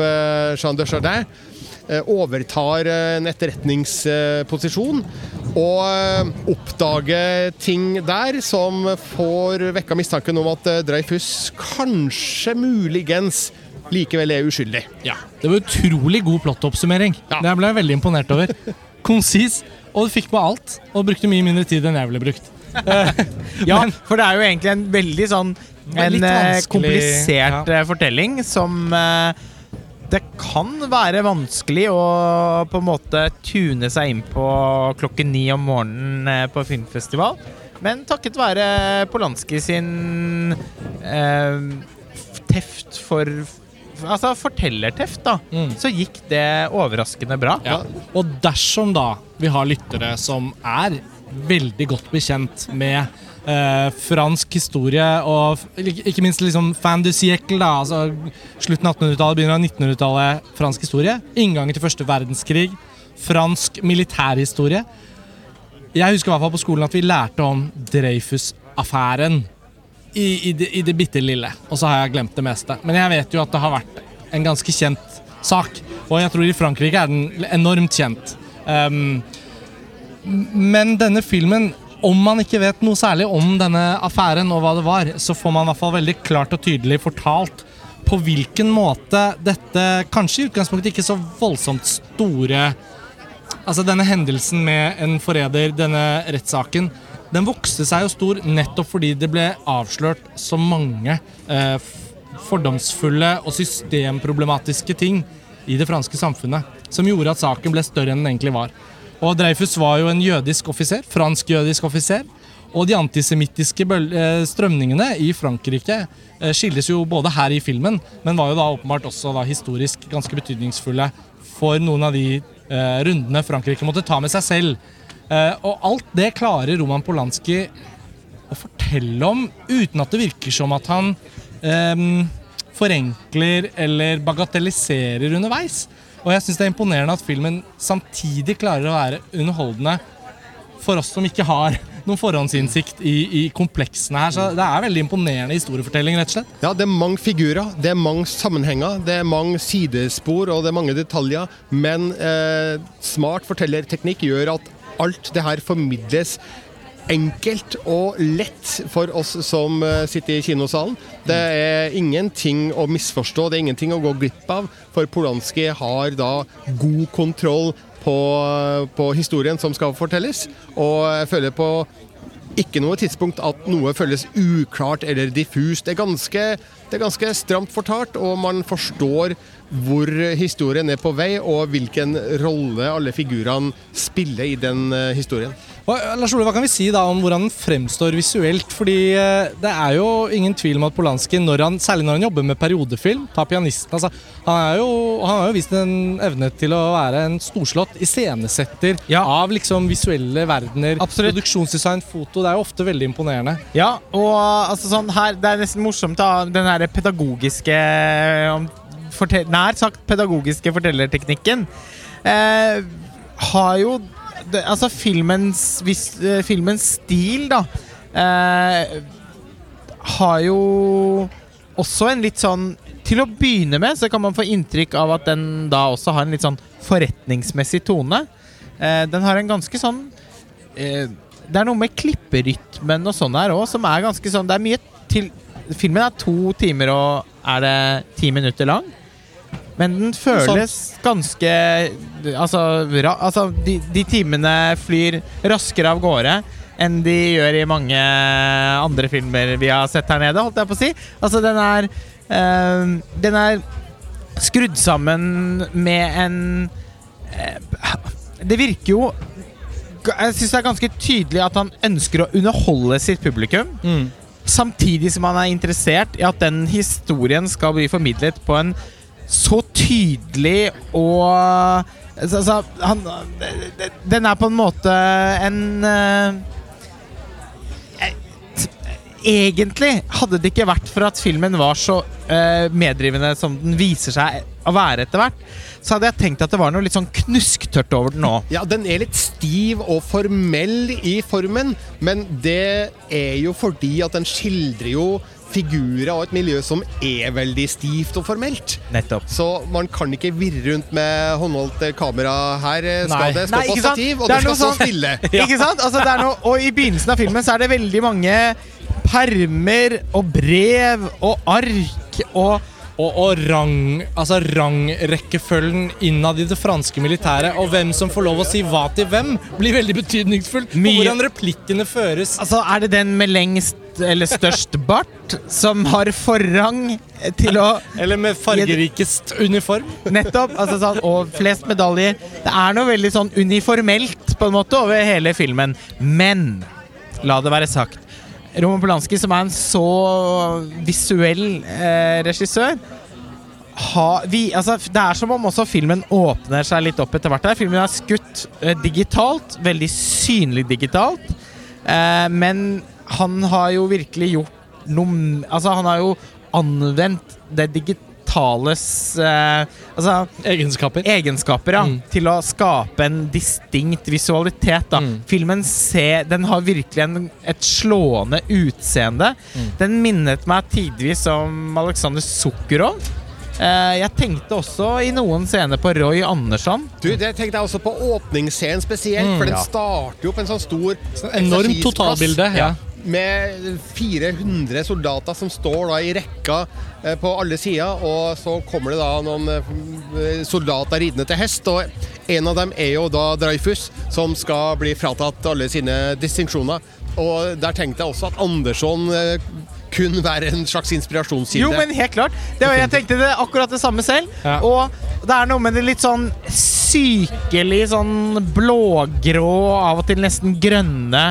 [0.59, 1.23] Jean de Chardin,
[2.11, 4.99] overtar en etterretningsposisjon
[5.55, 8.83] og oppdager ting der som
[9.15, 13.45] får vekka mistanken om at Dreyfus kanskje muligens
[13.91, 14.83] likevel er uskyldig.
[15.05, 15.15] Ja.
[15.41, 17.15] Det var utrolig god plottoppsummering.
[17.29, 17.41] Ja.
[17.43, 18.53] Det ble jeg veldig imponert over.
[19.07, 20.77] Konsis, og du fikk med alt.
[20.95, 22.51] Og brukte mye mindre tid enn jeg ville brukt.
[23.69, 25.49] Ja, Men- for det er jo egentlig en veldig sånn
[25.93, 27.81] En eh, komplisert ja.
[27.81, 29.35] eh, fortelling som eh,
[30.09, 31.99] Det kan være vanskelig å
[32.71, 34.47] på en måte tune seg inn på
[34.97, 37.37] klokken ni om morgenen eh, på filmfestival.
[37.85, 38.65] Men takket være
[39.13, 40.55] Polanski sin
[41.03, 41.59] eh,
[42.49, 43.29] teft for
[44.03, 45.37] Altså fortellerteft, da.
[45.53, 45.73] Mm.
[45.79, 47.57] Så gikk det overraskende bra.
[47.65, 47.81] Ja.
[48.13, 50.99] Og dersom da vi har lyttere som er
[51.49, 52.99] veldig godt bekjent med
[53.49, 58.05] eh, fransk historie og ikke minst liksom fan du siècle, da, altså
[58.61, 62.67] slutten av 1800-tallet, begynner av 1900-tallet, fransk historie, inngangen til første verdenskrig,
[63.23, 64.83] fransk militærhistorie.
[65.93, 69.43] Jeg husker i hvert fall på skolen at vi lærte om Dreyfus-affæren
[70.13, 71.49] i, i, det, i det bitte lille.
[71.69, 72.77] Og så har jeg glemt det meste.
[72.83, 74.01] Men jeg vet jo at det har vært
[74.33, 75.79] en ganske kjent sak.
[76.09, 78.35] Og jeg tror i Frankrike er den enormt kjent.
[78.65, 79.21] Um,
[80.23, 81.71] men denne filmen,
[82.03, 85.55] om man ikke vet noe særlig om denne affæren og hva det var, så får
[85.55, 87.65] man i hvert fall veldig klart og tydelig fortalt
[88.03, 92.73] på hvilken måte dette kanskje i utgangspunktet ikke så voldsomt store
[93.63, 96.89] Altså denne hendelsen med en forræder, denne rettssaken,
[97.33, 101.17] den vokste seg jo stor nettopp fordi det ble avslørt så mange
[101.49, 101.91] eh,
[102.47, 105.23] fordomsfulle og systemproblematiske ting
[105.65, 108.73] i det franske samfunnet som gjorde at saken ble større enn den egentlig var.
[109.23, 112.25] Og Dreyfus var jo en jødisk offiser, fransk-jødisk offiser.
[112.73, 118.39] Og de antisemittiske eh, strømningene i Frankrike eh, skilles jo både her i filmen, men
[118.39, 121.11] var jo da åpenbart også da historisk ganske betydningsfulle
[121.53, 124.89] for noen av de eh, rundene Frankrike måtte ta med seg selv.
[125.31, 127.61] Eh, og alt det klarer Roman Polanski
[128.53, 131.13] å fortelle om uten at det virker som at han
[131.63, 132.23] um,
[132.77, 135.85] forenkler eller bagatelliserer underveis.
[136.23, 139.97] Og jeg syns det er imponerende at filmen samtidig klarer å være underholdende
[140.83, 144.33] for oss som ikke har noen forhåndsinnsikt i, i kompleksene her.
[144.35, 146.53] Så det er veldig imponerende historiefortelling, rett og slett.
[146.63, 150.73] Ja, det er mange figurer, det er mange sammenhenger, det er mange sidespor og det
[150.73, 151.59] er mange detaljer.
[151.71, 156.37] Men eh, smart fortellerteknikk gjør at alt det her formidles
[157.11, 160.95] enkelt og lett for oss som eh, sitter i kinosalen.
[161.27, 166.15] Det er ingenting å misforstå, det er ingenting å gå glipp av, for Polanski har
[166.15, 166.31] da
[166.79, 168.17] god kontroll på,
[168.95, 170.45] på historien som skal fortelles.
[170.75, 171.69] Og jeg føler på
[172.59, 175.87] ikke noe tidspunkt at noe føles uklart eller diffust.
[175.87, 176.43] Det er ganske,
[176.89, 179.33] det er ganske stramt fortalt, og man forstår
[179.85, 185.53] hvor historien er på vei, og hvilken rolle alle figurene spiller i den eh, historien.
[185.83, 188.69] Eh, Lars Ole, Hva kan vi si da om hvordan den fremstår visuelt?
[188.71, 192.25] Fordi eh, Det er jo ingen tvil om at Polanski, når han, særlig når han
[192.29, 194.11] jobber med periodefilm, ta pianisten altså,
[194.45, 194.87] han, er jo,
[195.25, 199.25] han har jo vist en evne til å være en storslått iscenesetter Ja.
[199.27, 201.01] av liksom visuelle verdener.
[201.03, 201.33] Absolutt.
[201.33, 202.43] Produksjonsdesign, foto.
[202.43, 203.57] Det er jo ofte veldig imponerende.
[203.75, 204.31] Ja, og
[204.69, 207.75] altså sånn her Det er nesten morsomt da Den her pedagogiske
[209.13, 211.65] om- fortel- Nær sagt pedagogiske fortellerteknikken
[212.25, 212.83] eh,
[213.53, 213.97] Har jo
[214.51, 217.61] det, Altså filmens vis, eh, Filmens stil da
[218.13, 219.01] eh,
[220.17, 221.29] Har jo
[221.79, 222.73] også en litt sånn
[223.07, 226.25] Til å begynne med så kan man få inntrykk av at den da også har
[226.27, 228.21] en litt sånn forretningsmessig tone.
[228.79, 230.05] Eh, den har en ganske sånn
[230.75, 231.07] eh,
[231.47, 234.63] Det er noe med klipperytmen og sånn her òg som er ganske sånn Det er
[234.63, 234.79] mye
[235.11, 235.31] til
[235.79, 237.75] Filmen er to timer og er det
[238.19, 238.83] ti minutter lang.
[239.79, 241.53] Men den føles ganske
[242.35, 242.59] Altså,
[243.03, 246.35] ra, altså de, de timene flyr raskere av gårde
[246.81, 247.99] enn de gjør i mange
[248.81, 250.89] andre filmer vi har sett her nede, holdt jeg på å si.
[251.21, 253.61] Altså, den er øh, Den er
[254.41, 256.39] skrudd sammen med en
[257.37, 258.09] øh,
[258.41, 259.11] Det virker jo
[260.07, 263.69] Jeg syns det er ganske tydelig at han ønsker å underholde sitt publikum.
[263.83, 264.09] Mm.
[264.43, 268.73] Samtidig som han er interessert i at den historien skal bli formidlet på en
[269.27, 271.83] så tydelig og
[272.17, 273.03] altså, han,
[274.09, 274.93] Den er på en måte
[275.47, 276.41] en eh,
[279.23, 284.15] Egentlig hadde det ikke vært for at filmen var så eh, meddrivende som den viser
[284.15, 285.39] seg å være etter hvert,
[285.83, 288.47] så hadde jeg tenkt at det var noe litt sånn knusktørt over den òg.
[288.53, 294.15] Ja, den er litt stiv og formell i formen, men det er jo fordi at
[294.15, 295.07] den skildrer jo
[295.53, 298.77] figurer og et miljø som er veldig stivt og formelt.
[298.95, 299.27] Nettopp.
[299.29, 302.33] Så man kan ikke virre rundt med håndholdt kamera
[302.63, 302.87] her.
[303.05, 303.31] Skal Nei.
[303.35, 305.11] det stå Nei, på stativ, og Det det, skal stå sånn- stille.
[305.43, 305.83] Ikke sant?
[305.85, 308.37] Altså, er noe, og i begynnelsen av filmen så er det veldig mange
[309.05, 317.01] permer og brev og ark og Og, og rang, altså rangrekkefølgen innad i det franske
[317.01, 320.75] militæret, og hvem som får lov å si hva til hvem, blir veldig betydningsfullt.
[320.77, 322.35] Mye- hvordan replikkene føres.
[322.37, 326.99] Altså, er det den med lengst eller størst bart som har forrang
[327.41, 329.89] til å Eller med fargerikest uniform.
[330.13, 330.53] Nettopp.
[330.53, 332.21] Altså, sånn, og flest medaljer.
[332.45, 335.73] Det er noe veldig sånn uniformelt på en måte over hele filmen.
[335.97, 336.63] Men
[337.25, 338.02] la det være sagt.
[338.61, 339.87] Roman Polanski, som er en så
[340.85, 342.77] visuell eh, regissør
[343.73, 347.47] ha, vi, altså, Det er som om også filmen åpner seg litt opp etter hvert.
[347.49, 347.57] her.
[347.57, 351.31] Filmen er skutt eh, digitalt, veldig synlig digitalt.
[351.83, 352.83] Eh, men
[353.17, 354.59] han har jo virkelig gjort
[354.93, 356.13] noe Altså, han har jo
[356.53, 357.69] anvendt det
[358.33, 359.65] digitales eh,
[359.95, 361.03] Altså Egenskaper.
[361.05, 362.01] egenskaper ja, Mm.
[362.09, 364.89] til å skape en distinkt visualitet.
[364.89, 364.99] Da.
[364.99, 365.21] Mm.
[365.27, 369.35] Filmen ser, den har virkelig en, et slående utseende.
[369.55, 369.67] Mm.
[369.77, 372.97] Den minnet meg tidvis om Alexander Sukkerov.
[373.59, 376.89] Eh, jeg tenkte også i noen scener på Roy Andersson.
[377.01, 379.61] Du, Det tenkte jeg også på åpningsscenen spesielt, Mm, for den ja.
[379.61, 381.83] starter jo på en sånn stor Enormt eksersisplass.
[381.93, 382.55] totalbilde.
[382.57, 382.73] Ja.
[383.03, 386.59] Med 400 soldater som står da i rekka
[387.03, 391.67] eh, på alle sider, og så kommer det da noen eh, soldater ridende til hest.
[391.67, 391.83] og
[392.31, 396.83] En av dem er jo da Dreyfus, som skal bli fratatt alle sine distinksjoner.
[397.19, 399.09] Og Der tenkte jeg også at Andersson
[399.93, 401.67] kun kunne være en slags inspirasjonskilde.
[401.67, 402.35] Jo, men helt klart.
[402.59, 404.31] Det var, jeg tenkte det akkurat det samme selv.
[404.43, 404.59] Ja.
[404.65, 404.89] Og
[405.23, 411.23] det er noe med det litt sånn sykelig sånn blågrå, av og til nesten grønne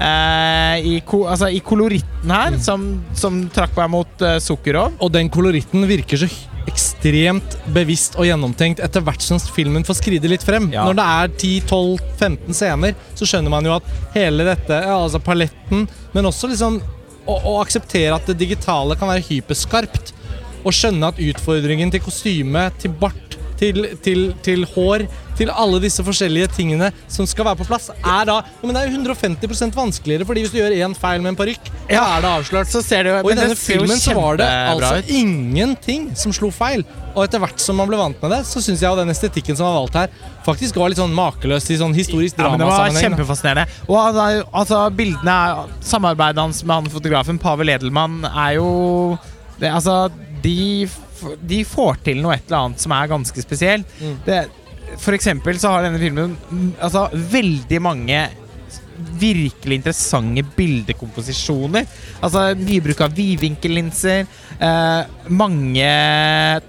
[0.00, 4.96] eh, i, ko, altså, i koloritten her, som, som trakk meg mot sukker Sukkerov.
[5.00, 6.28] Og den koloritten virker så
[6.68, 10.68] ekstremt bevisst og gjennomtenkt etter hvert som filmen får skride litt frem.
[10.74, 10.84] Ja.
[10.86, 15.86] Når det er 10-12-15 scener, så skjønner man jo at hele dette, ja, altså paletten,
[16.14, 20.14] men også liksom å, å akseptere at det digitale kan være hyperskarpt,
[20.60, 25.04] og skjønne at utfordringen til kostyme, til bart, til, til, til hår,
[25.40, 28.90] til alle disse forskjellige tingene som skal være på plass, er da Men det er
[28.90, 32.02] jo 150 vanskeligere, fordi hvis du gjør én feil med en parykk, Ja.
[32.18, 32.68] er det avslørt.
[32.72, 35.08] Så ser det Og i denne filmen så var det altså ut.
[35.10, 36.84] ingenting som slo feil.
[37.14, 39.66] Og etter hvert som man ble vant med det, så syns jeg den estetikken som
[39.66, 40.08] var valgt her,
[40.46, 43.16] faktisk var litt sånn makeløs i sånn historisk Ja, men det var dramasammenheng.
[43.16, 43.66] kjempefascinerende.
[43.88, 43.98] Og
[44.52, 45.38] altså, bildene
[45.82, 49.18] Samarbeidet hans med han fotografen Pavel Edelmann er jo
[49.58, 50.10] det, Altså,
[50.42, 50.88] de,
[51.40, 53.96] de får til noe et eller annet som er ganske spesielt.
[54.00, 54.14] Mm.
[54.26, 54.40] Det,
[55.00, 56.36] for eksempel så har denne filmen
[56.82, 58.22] altså, veldig mange
[59.20, 61.86] virkelig interessante bildekomposisjoner.
[62.20, 64.26] Altså mye bruk av vidvinkellinser.
[64.60, 65.92] Eh, mange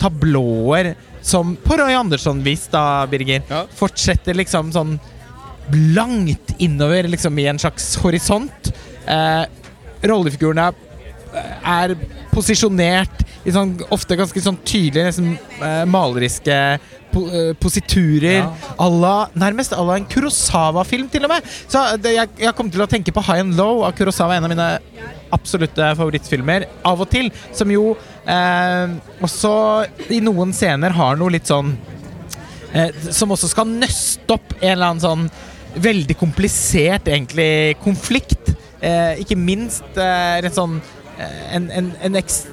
[0.02, 3.44] tablåer som på Roy Andersson-vis, da, Birger.
[3.50, 3.66] Ja.
[3.78, 4.96] Fortsetter liksom sånn
[5.96, 8.72] langt innover liksom i en slags horisont.
[9.06, 9.44] Eh,
[10.08, 10.72] rollefigurene
[11.64, 11.96] er
[12.32, 16.58] posisjonert i sånn ofte ganske sånn tydelige, nesten eh, maleriske
[17.12, 18.42] po eh, positurer.
[18.46, 18.88] Ja.
[18.88, 21.48] la- nærmest à la en Kurosawa-film, til og med.
[21.68, 24.48] Så det, jeg, jeg kom til å tenke på High and Low av Kurosawa, en
[24.48, 24.70] av mine
[25.36, 27.28] absolutte favorittfilmer, av og til.
[27.56, 27.92] Som jo
[28.26, 29.54] eh, også
[30.14, 31.74] i noen scener har noe litt sånn
[32.74, 35.28] eh, Som også skal nøste opp en eller annen sånn
[35.82, 38.56] veldig komplisert, egentlig, konflikt.
[38.84, 42.48] Eh, ikke minst eh, rett sånn eh, en, en, en, ekst,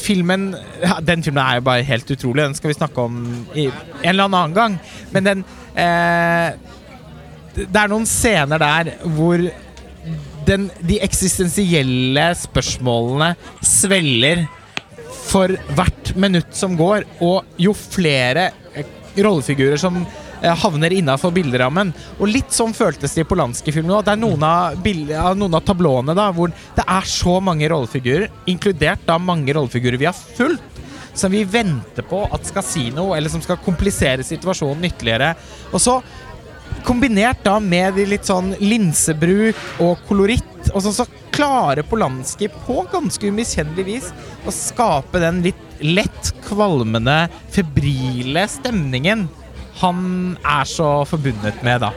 [0.00, 0.48] filmen
[0.82, 2.44] ja, Den filmen er jo bare helt utrolig.
[2.44, 3.20] Den skal vi snakke om
[3.54, 4.78] i en eller annen gang.
[5.12, 6.50] Men den eh,
[7.56, 9.42] Det er noen scener der hvor
[10.46, 13.32] den, de eksistensielle spørsmålene
[13.66, 14.44] sveller
[15.26, 17.08] for hvert minutt som går.
[17.24, 21.92] Og jo flere eh, rollefigurer som eh, havner innafor bilderammen.
[22.18, 24.04] Og litt sånn føltes det i Polanski-filmen òg.
[24.06, 24.78] Det er noen av,
[25.38, 30.08] noen av tablåene da, hvor det er så mange rollefigurer, inkludert da mange rollefigurer vi
[30.10, 30.82] har fulgt,
[31.16, 35.32] som vi venter på at skal si noe, eller som skal komplisere situasjonen ytterligere.
[35.72, 36.00] Og så
[36.86, 43.28] kombinert da med litt sånn linsebruk og koloritt, og så, så klarer Polanski på ganske
[43.28, 44.12] umiskjennelig vis
[44.46, 49.26] å skape den litt lett kvalmende, febrile stemningen
[49.82, 49.98] han
[50.40, 51.92] er så forbundet med, da.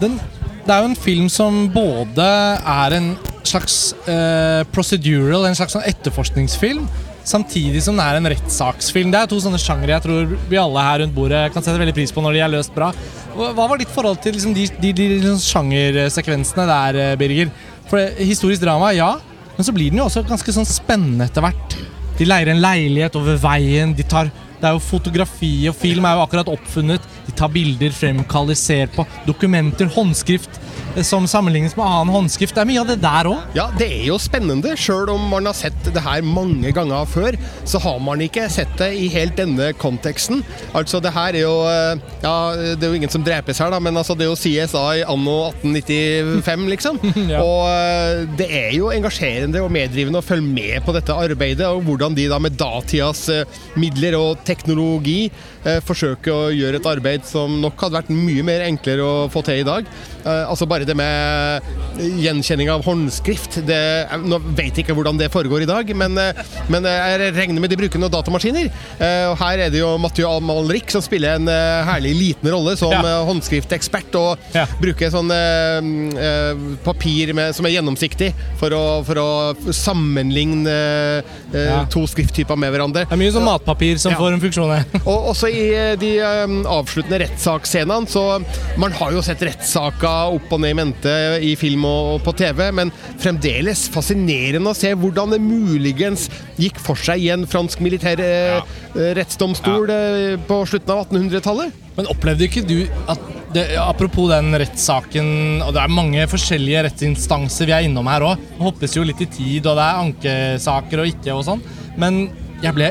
[0.00, 0.18] Den,
[0.66, 2.26] det er jo en film som både
[2.58, 3.10] er en
[3.46, 6.86] slags eh, procedural, en slags sånn etterforskningsfilm,
[7.26, 9.12] samtidig som det er en rettssaksfilm.
[9.14, 11.94] Det er to sånne sjangre jeg tror vi alle her rundt bordet kan sette veldig
[11.96, 12.92] pris på når de er løst bra.
[13.36, 17.50] Hva var ditt forhold til liksom, de, de, de, de sjangersekvensene der, eh, Birger?
[17.90, 19.12] For Historisk drama, ja,
[19.56, 21.78] men så blir den jo også ganske sånn spennende etter hvert.
[22.16, 23.94] De leier en leilighet over veien.
[23.94, 24.30] de tar
[24.66, 27.04] det er jo Fotografi og film er jo akkurat oppfunnet.
[27.26, 30.60] De tar bilder, fremkaller, ser på dokumenter, håndskrift
[31.04, 32.54] som sammenlignes med annen håndskrift.
[32.56, 33.56] Det er mye av det der òg.
[33.56, 34.74] Ja, det er jo spennende.
[34.80, 37.36] Sjøl om man har sett det her mange ganger før,
[37.68, 40.42] så har man ikke sett det i helt denne konteksten.
[40.76, 42.34] Altså, det her er jo eh, Ja,
[42.76, 45.36] det er jo ingen som drepes her, da, men altså, det er jo CSI anno
[45.50, 47.00] 1895, liksom.
[47.28, 47.42] ja.
[47.42, 51.84] Og eh, det er jo engasjerende og meddrivende å følge med på dette arbeidet, og
[51.86, 53.44] hvordan de da med datidas eh,
[53.76, 55.26] midler og teknologi
[55.66, 59.62] forsøker å gjøre et arbeid som nok hadde vært mye mer enklere å få til
[59.62, 59.88] i dag.
[60.26, 61.62] altså bare det med
[61.96, 66.56] gjenkjenning av håndskrift det, Nå vet jeg ikke hvordan det foregår i dag, men, uh,
[66.72, 68.68] men eh, jeg regner med de bruker noen datamaskiner.
[68.98, 71.48] Uh, og Her er det jo Mathieu Amalrik som spiller en
[71.86, 73.20] herlig liten rolle som ja.
[73.26, 74.16] håndskriftekspert.
[74.18, 74.64] Og ja.
[74.80, 81.82] bruker sånn eh, papir med, som er gjennomsiktig for å, for å sammenligne eh, ja.
[81.92, 83.06] to skrifttyper med hverandre.
[83.06, 84.86] Det er mye sånn matpapir som får en funksjon her.
[85.04, 85.64] og også i
[86.00, 88.40] de um, avsluttende rettssaksscenene, så
[88.80, 91.14] man har jo sett rettssaker opp og ned i mente
[91.44, 92.92] i film og på TV, men
[93.22, 96.28] fremdeles fascinerende å se hvordan det muligens
[96.60, 98.60] gikk for seg i en fransk militær ja.
[98.96, 99.96] Eh, rettsdomstol ja.
[99.96, 101.82] Eh, på slutten av 1800-tallet.
[101.96, 105.28] Men opplevde ikke du at det, Apropos den rettssaken,
[105.64, 108.42] og det er mange forskjellige rettsinstanser vi er innom her òg.
[108.60, 111.62] Hoppes jo litt i tid, og det er ankesaker og ikke og sånn.
[111.96, 112.26] Men
[112.60, 112.90] jeg ble,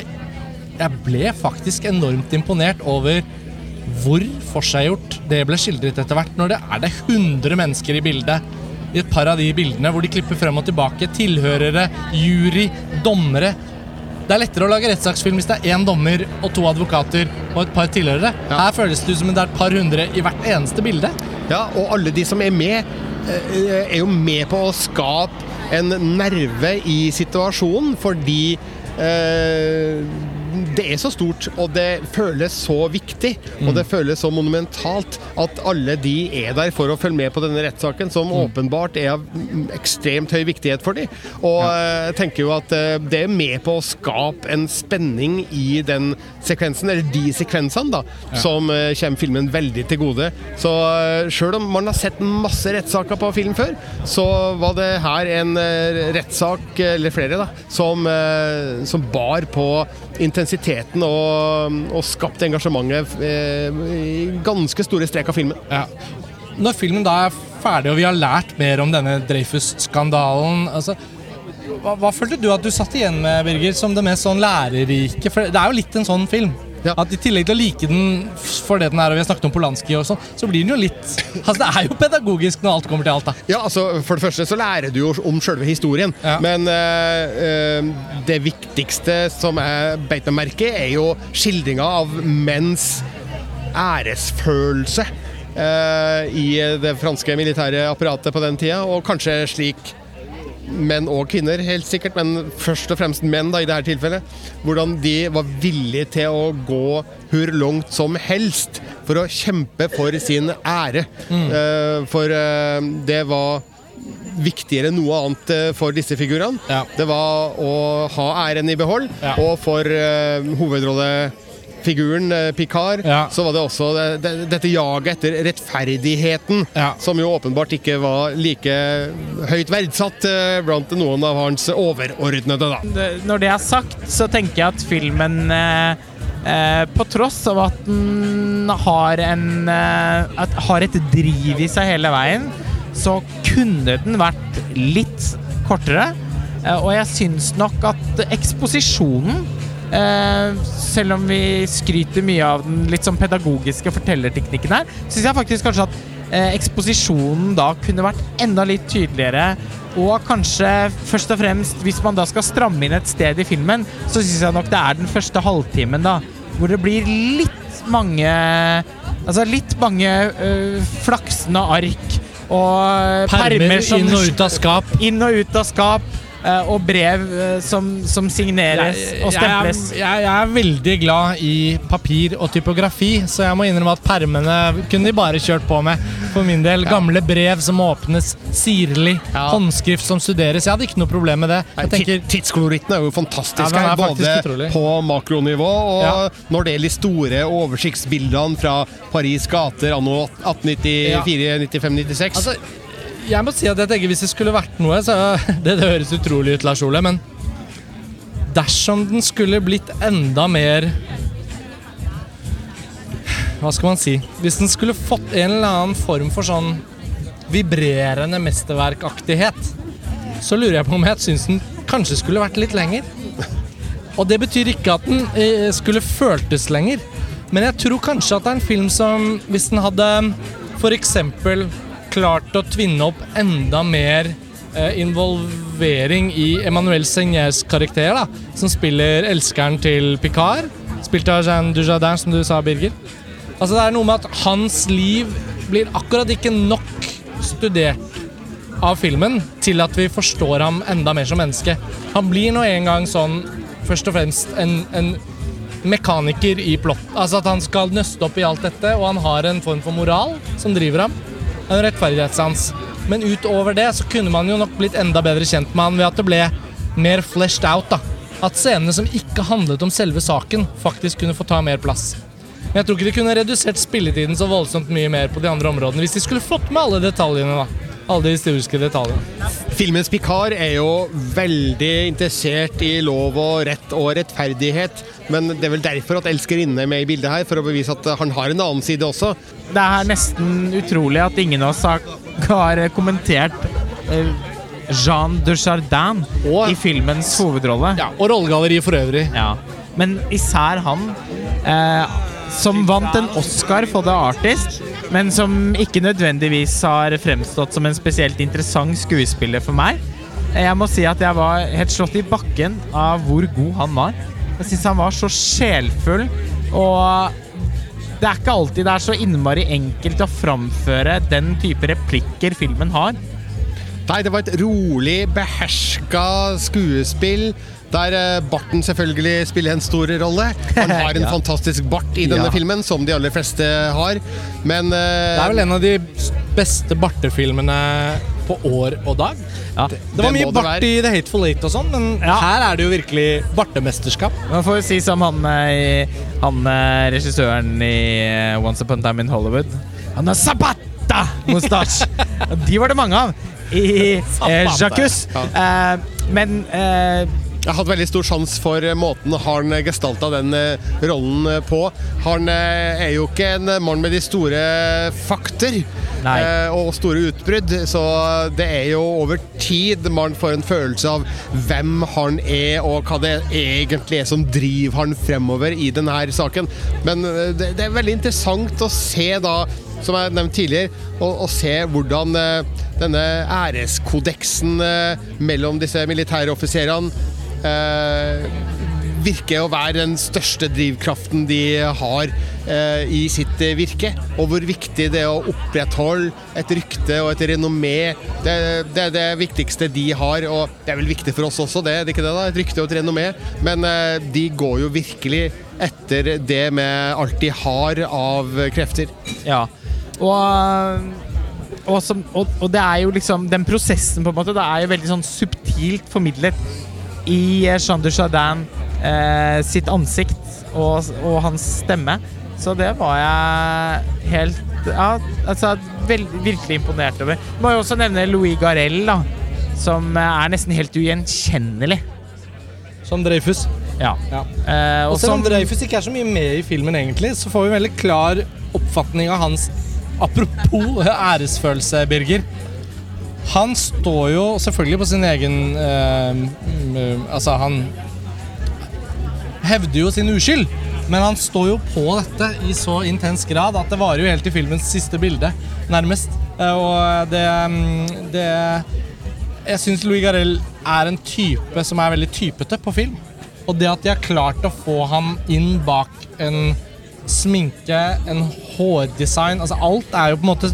[0.79, 3.21] jeg ble faktisk enormt imponert over
[4.03, 8.51] hvor forseggjort det ble skildret etter hvert, når det er det 100 mennesker i bildet.
[8.95, 11.09] I et par av de bildene hvor de klipper frem og tilbake.
[11.15, 12.69] Tilhørere, jury,
[13.03, 13.53] dommere.
[14.25, 17.65] Det er lettere å lage rettssaksfilm hvis det er én dommer og to advokater og
[17.65, 18.31] et par tilhørere.
[18.49, 18.61] Ja.
[18.63, 21.11] Her føles det ut som det er et par hundre i hvert eneste bilde.
[21.51, 22.87] Ja, og alle de som er med,
[23.29, 28.55] eh, er jo med på å skape en nerve i situasjonen, fordi
[29.01, 30.01] eh,
[30.77, 33.89] det er så stort, og det føles så viktig, og det mm.
[33.89, 38.11] føles så monumentalt at alle de er der for å følge med på denne rettssaken,
[38.13, 38.35] som mm.
[38.45, 39.25] åpenbart er av
[39.75, 41.11] ekstremt høy viktighet for dem.
[41.41, 41.71] Og ja.
[41.75, 45.81] Eh, jeg tenker jo at eh, det er med på å skape en spenning i
[45.85, 46.13] den
[46.45, 48.41] sekvensen, eller de sekvensene, da, ja.
[48.43, 50.31] som eh, kommer filmen veldig til gode.
[50.61, 50.71] Så
[51.33, 53.73] sjøl om man har sett masse rettssaker på film før,
[54.07, 54.25] så
[54.61, 55.55] var det her en
[56.15, 58.05] rettssak, eller flere, da, som,
[58.87, 59.67] som bar på
[60.45, 65.57] intensiteten og, og skapt engasjementet eh, i ganske store strek av filmen.
[65.71, 65.85] Ja.
[66.55, 70.95] Når filmen da er ferdig og vi har lært mer om denne Dreyfus-skandalen altså,
[71.81, 75.31] hva, hva, følte du at du satt igjen med, Birger, som det mest sånn lærerike?
[75.33, 76.53] For det er jo litt en sånn film.
[76.85, 76.93] Ja.
[77.01, 78.27] At I tillegg til å like den
[78.65, 80.73] for det den er, og vi har snakket om Polanski, og sånn, så blir den
[80.75, 81.01] jo litt
[81.41, 83.29] Altså Det er jo pedagogisk når alt kommer til alt.
[83.29, 86.37] da Ja, altså For det første så lærer du jo om selve historien, ja.
[86.43, 87.89] men uh,
[88.27, 92.99] det viktigste som jeg beit meg merke er jo skildringa av menns
[93.75, 95.05] æresfølelse
[95.57, 96.47] uh, i
[96.81, 99.95] det franske militære apparatet på den tida, og kanskje slik
[100.65, 104.35] menn og kvinner, helt sikkert, men først og fremst menn da, i dette tilfellet.
[104.65, 110.15] Hvordan de var villige til å gå hvor langt som helst for å kjempe for
[110.21, 111.05] sin ære.
[111.29, 111.47] Mm.
[111.51, 113.63] Uh, for uh, det var
[114.45, 116.59] viktigere enn noe annet uh, for disse figurene.
[116.69, 116.83] Ja.
[116.97, 117.71] Det var å
[118.17, 119.37] ha æren i behold, ja.
[119.41, 119.87] og for
[120.59, 121.09] hovedrolle
[121.85, 123.27] figuren eh, Picard, Ja.
[123.31, 126.93] så var det også det, det, dette jaget etter rettferdigheten, Ja.
[126.99, 128.75] som jo åpenbart ikke var like
[129.51, 132.71] høyt verdsatt eh, blant noen av hans overordnede.
[132.73, 133.07] da.
[133.29, 135.95] Når det er sagt, så tenker jeg at filmen eh,
[136.45, 141.93] eh, På tross av at den har en eh, at, har et driv i seg
[141.95, 142.49] hele veien,
[142.95, 145.33] så kunne den vært litt
[145.67, 146.09] kortere.
[146.65, 149.43] Eh, og jeg syns nok at eksposisjonen
[149.93, 155.37] eh, selv om vi skryter mye av den litt sånn pedagogiske fortellerteknikken her, syns jeg
[155.37, 155.97] faktisk kanskje at
[156.31, 159.53] uh, eksposisjonen da kunne vært enda litt tydeligere.
[159.95, 160.69] Og kanskje
[161.07, 164.41] først og fremst, hvis man da skal stramme inn et sted i filmen, så syns
[164.43, 166.19] jeg nok det er den første halvtimen, da.
[166.59, 168.29] Hvor det blir litt mange
[169.25, 172.17] Altså litt mange uh, flaksende ark
[172.53, 174.91] og Permer som inn og ut av skap.
[175.01, 176.05] inn og ut av skap.
[176.45, 179.81] Eh, og brev eh, som, som signeres og stemples.
[179.91, 181.53] Jeg, jeg, jeg er veldig glad i
[181.89, 184.57] papir og typografi, så jeg må innrømme at permene
[184.91, 186.01] kunne de bare kjørt på med.
[186.35, 186.83] For min del.
[186.89, 189.15] Gamle brev som åpnes sirlig.
[189.33, 189.47] Ja.
[189.53, 190.65] Håndskrift som studeres.
[190.67, 191.61] Jeg hadde ikke noe problem med det.
[191.79, 194.71] Jeg tenker Tidskoloritten er jo fantastisk Ja, er her, både utrolig.
[194.73, 196.15] på makronivå og Ja.
[196.51, 198.73] når det gjelder de store oversiktsbildene fra
[199.13, 202.35] Paris gater anno 1894, 95, 96.
[202.35, 202.55] Altså,
[203.29, 205.15] jeg må si at jeg tenker Hvis det skulle vært noe så
[205.65, 207.21] Det, det høres utrolig ut, Lars Ole, men
[208.55, 210.87] dersom den skulle blitt enda mer
[213.59, 214.17] Hva skal man si?
[214.43, 216.75] Hvis den skulle fått en eller annen form for sånn
[217.49, 219.57] vibrerende mesterverkaktighet,
[220.41, 221.59] så lurer jeg på om jeg syns den
[221.89, 223.05] kanskje skulle vært litt lenger.
[224.17, 227.01] Og det betyr ikke at den eh, skulle føltes lenger.
[227.53, 230.09] Men jeg tror kanskje at det er en film som, hvis den hadde
[230.81, 231.15] f.eks.
[232.15, 239.27] klart å tvinne opp enda mer eh, involvering i Emmanuel Seigneurs karakter, da, som spiller
[239.27, 240.69] elskeren til Picard,
[241.05, 242.95] spilt av Jean Dujardin, som du sa, Birger.
[243.59, 245.29] Altså Det er noe med at hans liv
[245.69, 246.85] blir akkurat ikke nok
[247.43, 248.21] studert
[248.83, 251.77] av filmen til at vi forstår ham enda mer som menneske.
[252.15, 253.39] Han blir nå en gang sånn
[253.87, 255.13] først og fremst en, en
[255.85, 257.01] mekaniker i plott.
[257.13, 259.95] Altså at han skal nøste opp i alt dette, og han har en form for
[259.95, 261.15] moral som driver ham.
[261.69, 262.73] En rettferdighetssans.
[263.09, 266.07] Men utover det så kunne man jo nok blitt enda bedre kjent med han ved
[266.07, 266.41] at det ble
[266.97, 267.89] mer fleshed out.
[267.89, 267.99] da.
[268.45, 272.15] At scenene som ikke handlet om selve saken, faktisk kunne få ta mer plass.
[272.67, 275.69] Men jeg tror ikke de kunne redusert spilletiden så voldsomt mye mer på de andre
[275.69, 277.63] områdene hvis de skulle fått med alle detaljene.
[277.63, 277.84] da.
[278.05, 279.49] Alle de historiske detaljene.
[279.75, 285.01] Filmens Picard er jo veldig interessert i lov og rett og rettferdighet,
[285.33, 287.95] men det er vel derfor at elskerinne er med i bildet her, for å bevise
[287.95, 289.33] at han har en annen side også.
[289.73, 292.05] Det er nesten utrolig at ingen av oss har,
[292.93, 293.55] kommentert
[294.11, 294.35] Jean
[294.85, 297.95] Jean Dujardin Og- i filmens hovedrolle.
[297.97, 299.33] Ja, Og rollegalleriet for øvrig.
[299.33, 299.55] Ja.
[299.97, 301.15] Men især han,
[301.65, 302.05] eh,
[302.51, 304.81] som vant en Oscar for The Artist,
[305.13, 310.01] men som ikke nødvendigvis har fremstått som en spesielt interessant skuespiller for meg.
[310.55, 314.19] Jeg må si at jeg var helt slått i bakken av hvor god han var.
[314.59, 316.25] Jeg syns han var så sjelfull,
[316.71, 317.35] og
[318.21, 322.93] det er ikke alltid det er så innmari enkelt å framføre den type replikker filmen
[322.95, 323.17] har.
[324.05, 327.49] Nei, det var et rolig, beherska skuespill.
[327.93, 330.49] Der eh, barten selvfølgelig spiller en stor rolle.
[330.75, 331.31] Han har en Ja.
[331.31, 332.51] fantastisk bart i denne Ja.
[332.51, 333.63] filmen, som de aller fleste
[333.93, 334.19] har.
[334.63, 335.99] Men uh, Det er vel en av de
[336.55, 337.75] beste bartefilmene
[338.47, 339.37] på år og dag.
[339.75, 339.87] Ja.
[339.89, 342.35] Det var Det mye det bart i The Hateful Eight og sånn, men Ja.
[342.39, 343.27] her er det jo virkelig
[343.57, 344.31] bartemesterskap.
[344.51, 346.07] Man får jo si som han, eh,
[346.41, 346.63] han
[347.11, 349.65] regissøren i Once Upon a Time in Hollywood.
[350.15, 352.07] Han har Zapata-mustasje!
[352.67, 353.33] De var det mange av
[353.73, 354.67] i eh.
[354.79, 355.27] Jacques.
[355.35, 355.97] Eh,
[356.31, 357.25] men eh,
[357.65, 361.63] Jeg har hatt veldig stor sjans for eh, måten han gestalta den eh, rollen eh,
[361.65, 361.79] på.
[362.21, 364.59] Han eh, er jo ikke en mann med de store
[365.25, 365.79] fakter
[366.21, 366.35] Nei.
[366.43, 368.03] eh, og store utbrudd, så
[368.53, 371.25] det er jo over tid man får en følelse av
[371.65, 376.69] hvem han er, og hva det egentlig er som driver han fremover i denne saken.
[377.07, 379.63] Men eh, det, er veldig interessant å se da
[380.05, 387.33] som jeg nevnte tidligere, å, se hvordan eh, denne æreskodeksen eh, mellom disse militære offiserene
[387.65, 388.47] eh,
[389.25, 391.59] virker å være den største drivkraften de
[391.99, 392.31] har
[392.69, 394.11] eh, i sitt eh, virke.
[394.37, 398.13] Og hvor viktig det er å opprettholde et rykte og et renommé.
[398.45, 398.55] Det,
[398.93, 401.97] det er det viktigste de har, og det er vel viktig for oss også, det,
[402.05, 402.47] det ikke det da?
[402.51, 403.29] Et rykte og et renommé.
[403.65, 405.45] Men eh, de går jo virkelig
[405.85, 409.11] etter det med alt de har av krefter.
[409.47, 409.65] ja.
[410.15, 411.07] Og,
[411.83, 414.85] og, som, og, og det er jo liksom Den prosessen på en måte Det er
[414.85, 416.55] jo veldig sånn subtilt formidlet
[417.29, 418.65] i eh, Shadan
[419.03, 420.37] eh, sitt ansikt
[420.75, 422.19] og, og hans stemme.
[422.59, 425.15] Så det var jeg helt Ja,
[425.49, 425.73] altså
[426.07, 427.39] veld, virkelig imponert over.
[427.61, 429.17] Må jo også nevne Louis Garell, da.
[429.81, 431.97] Som er nesten helt ugjenkjennelig.
[433.05, 433.65] Som Dreyfus.
[433.99, 434.13] Ja.
[434.31, 434.43] Ja.
[434.67, 437.49] Eh, Og og selv om Dreyfus ikke er så mye med i filmen, egentlig, så
[437.49, 438.43] får vi en veldig klar
[438.77, 439.69] oppfatning av hans
[440.21, 442.45] Apropos æresfølelse, Birger.
[443.53, 447.83] Han står jo selvfølgelig på sin egen eh, mm, Altså, han
[449.65, 450.67] hevder jo sin uskyld,
[451.09, 454.45] men han står jo på dette i så intens grad at det varer jo helt
[454.45, 455.51] til filmens siste bilde,
[455.89, 456.33] nærmest.
[456.59, 458.49] Eh, Og det, mm, det
[459.65, 463.15] Jeg syns Louis Garel er en type som er veldig typete på film.
[463.65, 466.75] Og det at de har klart å få ham inn bak en
[467.25, 468.43] sminke, en
[468.75, 470.69] hårdesign altså Alt er jo på en måte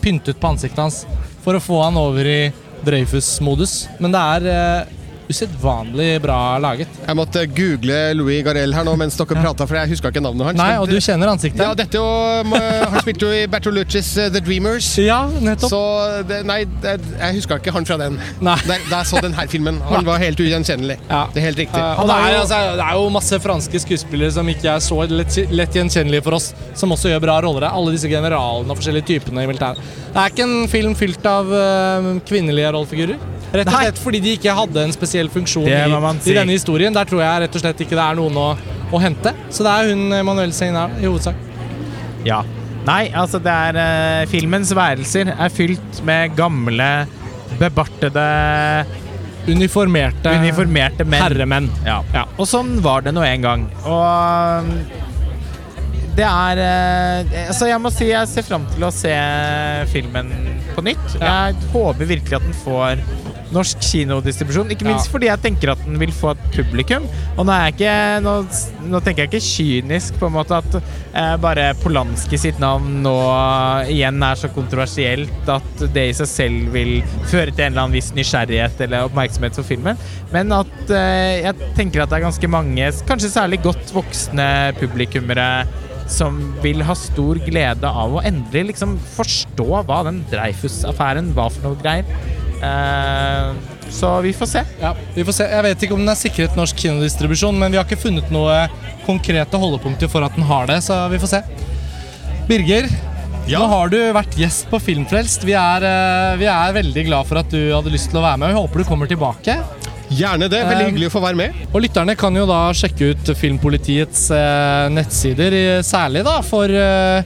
[0.00, 1.00] pyntet på ansiktet hans
[1.44, 2.40] for å få han over i
[2.86, 3.84] Dreyfus-modus.
[4.00, 4.99] Men det er eh,
[5.30, 7.00] usedvanlig bra laget.
[7.06, 10.50] Jeg måtte google Louis Garell her nå mens dere prata, for jeg huska ikke navnet
[10.50, 10.60] hans.
[10.60, 11.62] Nei, og du kjenner ansiktet?
[11.64, 12.06] Ja, dette jo,
[12.50, 14.88] Han spilte jo i Bertoluccis uh, The Dreamers.
[15.00, 15.72] Ja, nettopp.
[15.72, 15.82] Så
[16.28, 18.18] det, Nei, det, jeg huska ikke han fra den.
[18.44, 18.56] Nei.
[18.66, 19.80] Der jeg så denne filmen.
[19.90, 20.98] Han var helt ugjenkjennelig.
[21.08, 21.24] Ja.
[21.32, 21.80] Det er helt riktig.
[21.80, 25.00] Uh, og det er, altså, det er jo masse franske skuespillere som ikke er så
[25.10, 27.68] lett, lett gjenkjennelige for oss, som også gjør bra roller.
[27.70, 29.82] Alle disse generalene og forskjellige typene i militæret.
[30.10, 33.28] Det er ikke en film fylt av uh, kvinnelige rollefigurer.
[33.50, 35.74] Rett og slett fordi de ikke hadde en spesiell funksjon i,
[36.22, 36.30] si.
[36.32, 36.94] i denne historien.
[36.96, 38.48] Der tror jeg rett og slett ikke det er noen å,
[38.88, 39.34] å hente.
[39.52, 41.36] Så det er hun Manuel Seinar i hovedsak.
[42.24, 42.40] Ja.
[42.86, 46.88] Nei, altså det er uh, Filmens værelser er fylt med gamle,
[47.60, 48.24] bebartede,
[49.50, 51.22] Uniformerte, uniformerte menn.
[51.22, 51.68] herremenn.
[51.86, 52.00] Ja.
[52.14, 52.26] Ja.
[52.36, 53.62] Og sånn var det nå en gang.
[53.88, 54.74] Og um,
[56.16, 59.14] det er uh, Altså, jeg må si jeg ser fram til å se
[59.92, 60.32] filmen
[60.76, 61.16] på nytt.
[61.16, 61.50] Ja.
[61.50, 63.04] Jeg håper virkelig at den får
[63.54, 64.70] norsk kinodistribusjon.
[64.70, 65.12] Ikke minst Ja.
[65.12, 67.06] fordi jeg tenker at den vil få et publikum.
[67.36, 68.34] Og nå er ikke Nå,
[68.90, 70.76] nå tenker jeg ikke kynisk på en måte at
[71.14, 73.14] eh, bare Polanski sitt navn nå
[73.90, 77.96] igjen er så kontroversielt at det i seg selv vil føre til en eller annen
[77.98, 79.98] viss nysgjerrighet eller oppmerksomhet for filmen.
[80.32, 84.48] Men at eh, jeg tenker at det er ganske mange, kanskje særlig godt voksne
[84.80, 85.48] publikummere,
[86.10, 91.68] som vil ha stor glede av å endelig liksom forstå hva den Dreyfus-affæren var for
[91.68, 92.04] noe greier.
[92.62, 93.52] Eh,
[93.90, 94.62] så vi får se.
[94.80, 95.46] Ja, vi får se.
[95.50, 98.62] Jeg vet ikke om den er sikret norsk kinodistribusjon, men vi har ikke funnet noe
[99.06, 101.42] konkrete holdepunkter for at den har det, så vi får se.
[102.50, 102.88] Birger,
[103.48, 103.58] Ja.
[103.58, 105.42] nå har du vært gjest på Filmfrelst.
[105.48, 108.38] Vi er, eh, vi er veldig glad for at du hadde lyst til å være
[108.38, 109.56] med, vi håper du kommer tilbake.
[110.10, 110.64] Gjerne det.
[110.66, 111.52] Veldig Um, hyggelig å få være med.
[111.72, 117.22] Og lytterne kan jo da sjekke ut Filmpolitiets eh, nettsider, særlig da for eh,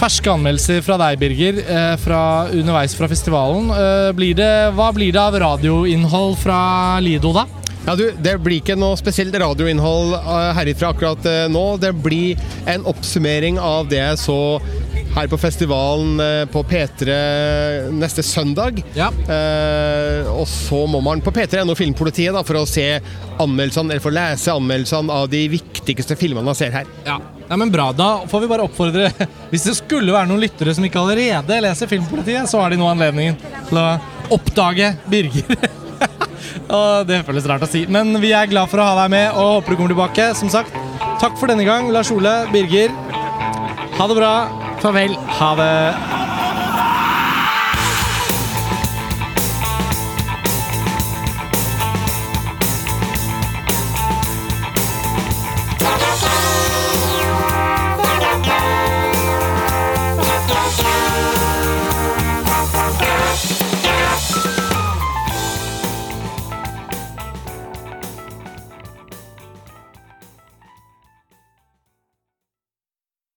[0.00, 3.68] ferske anmeldelser fra deg, Birger, eh, fra underveis fra festivalen.
[3.70, 7.46] Eh, blir det, hva blir det av radioinnhold fra Lido, da?
[7.86, 11.64] Ja, du, Det blir ikke noe spesielt radioinnhold eh, herifra akkurat nå.
[11.80, 14.40] Det blir en oppsummering av det jeg så
[15.14, 17.14] her på festivalen eh, på P3
[17.92, 18.82] neste søndag.
[18.94, 19.10] Ja.
[19.10, 22.86] Eh, og så må man på P3.no Filmpolitiet da, for å se
[23.40, 26.88] anmeldelsene, eller for å lese anmeldelsene av de viktigste filmene man ser her.
[27.06, 27.18] Ja.
[27.48, 27.90] ja, men Bra.
[27.96, 29.10] Da får vi bare oppfordre
[29.52, 32.88] Hvis det skulle være noen lyttere som ikke allerede leser Filmpolitiet, så har de nå
[32.90, 33.38] anledningen
[33.68, 33.90] til å
[34.34, 35.68] oppdage Birger.
[37.06, 39.56] Det føles rart å si, men vi er glad for å ha deg med og
[39.56, 40.28] håper du kommer tilbake.
[40.38, 40.74] Som sagt,
[41.22, 42.94] takk for denne gang, Lars Ole, Birger.
[43.98, 44.34] Ha det bra.
[44.80, 45.16] Farvel.
[45.38, 46.19] Ha det.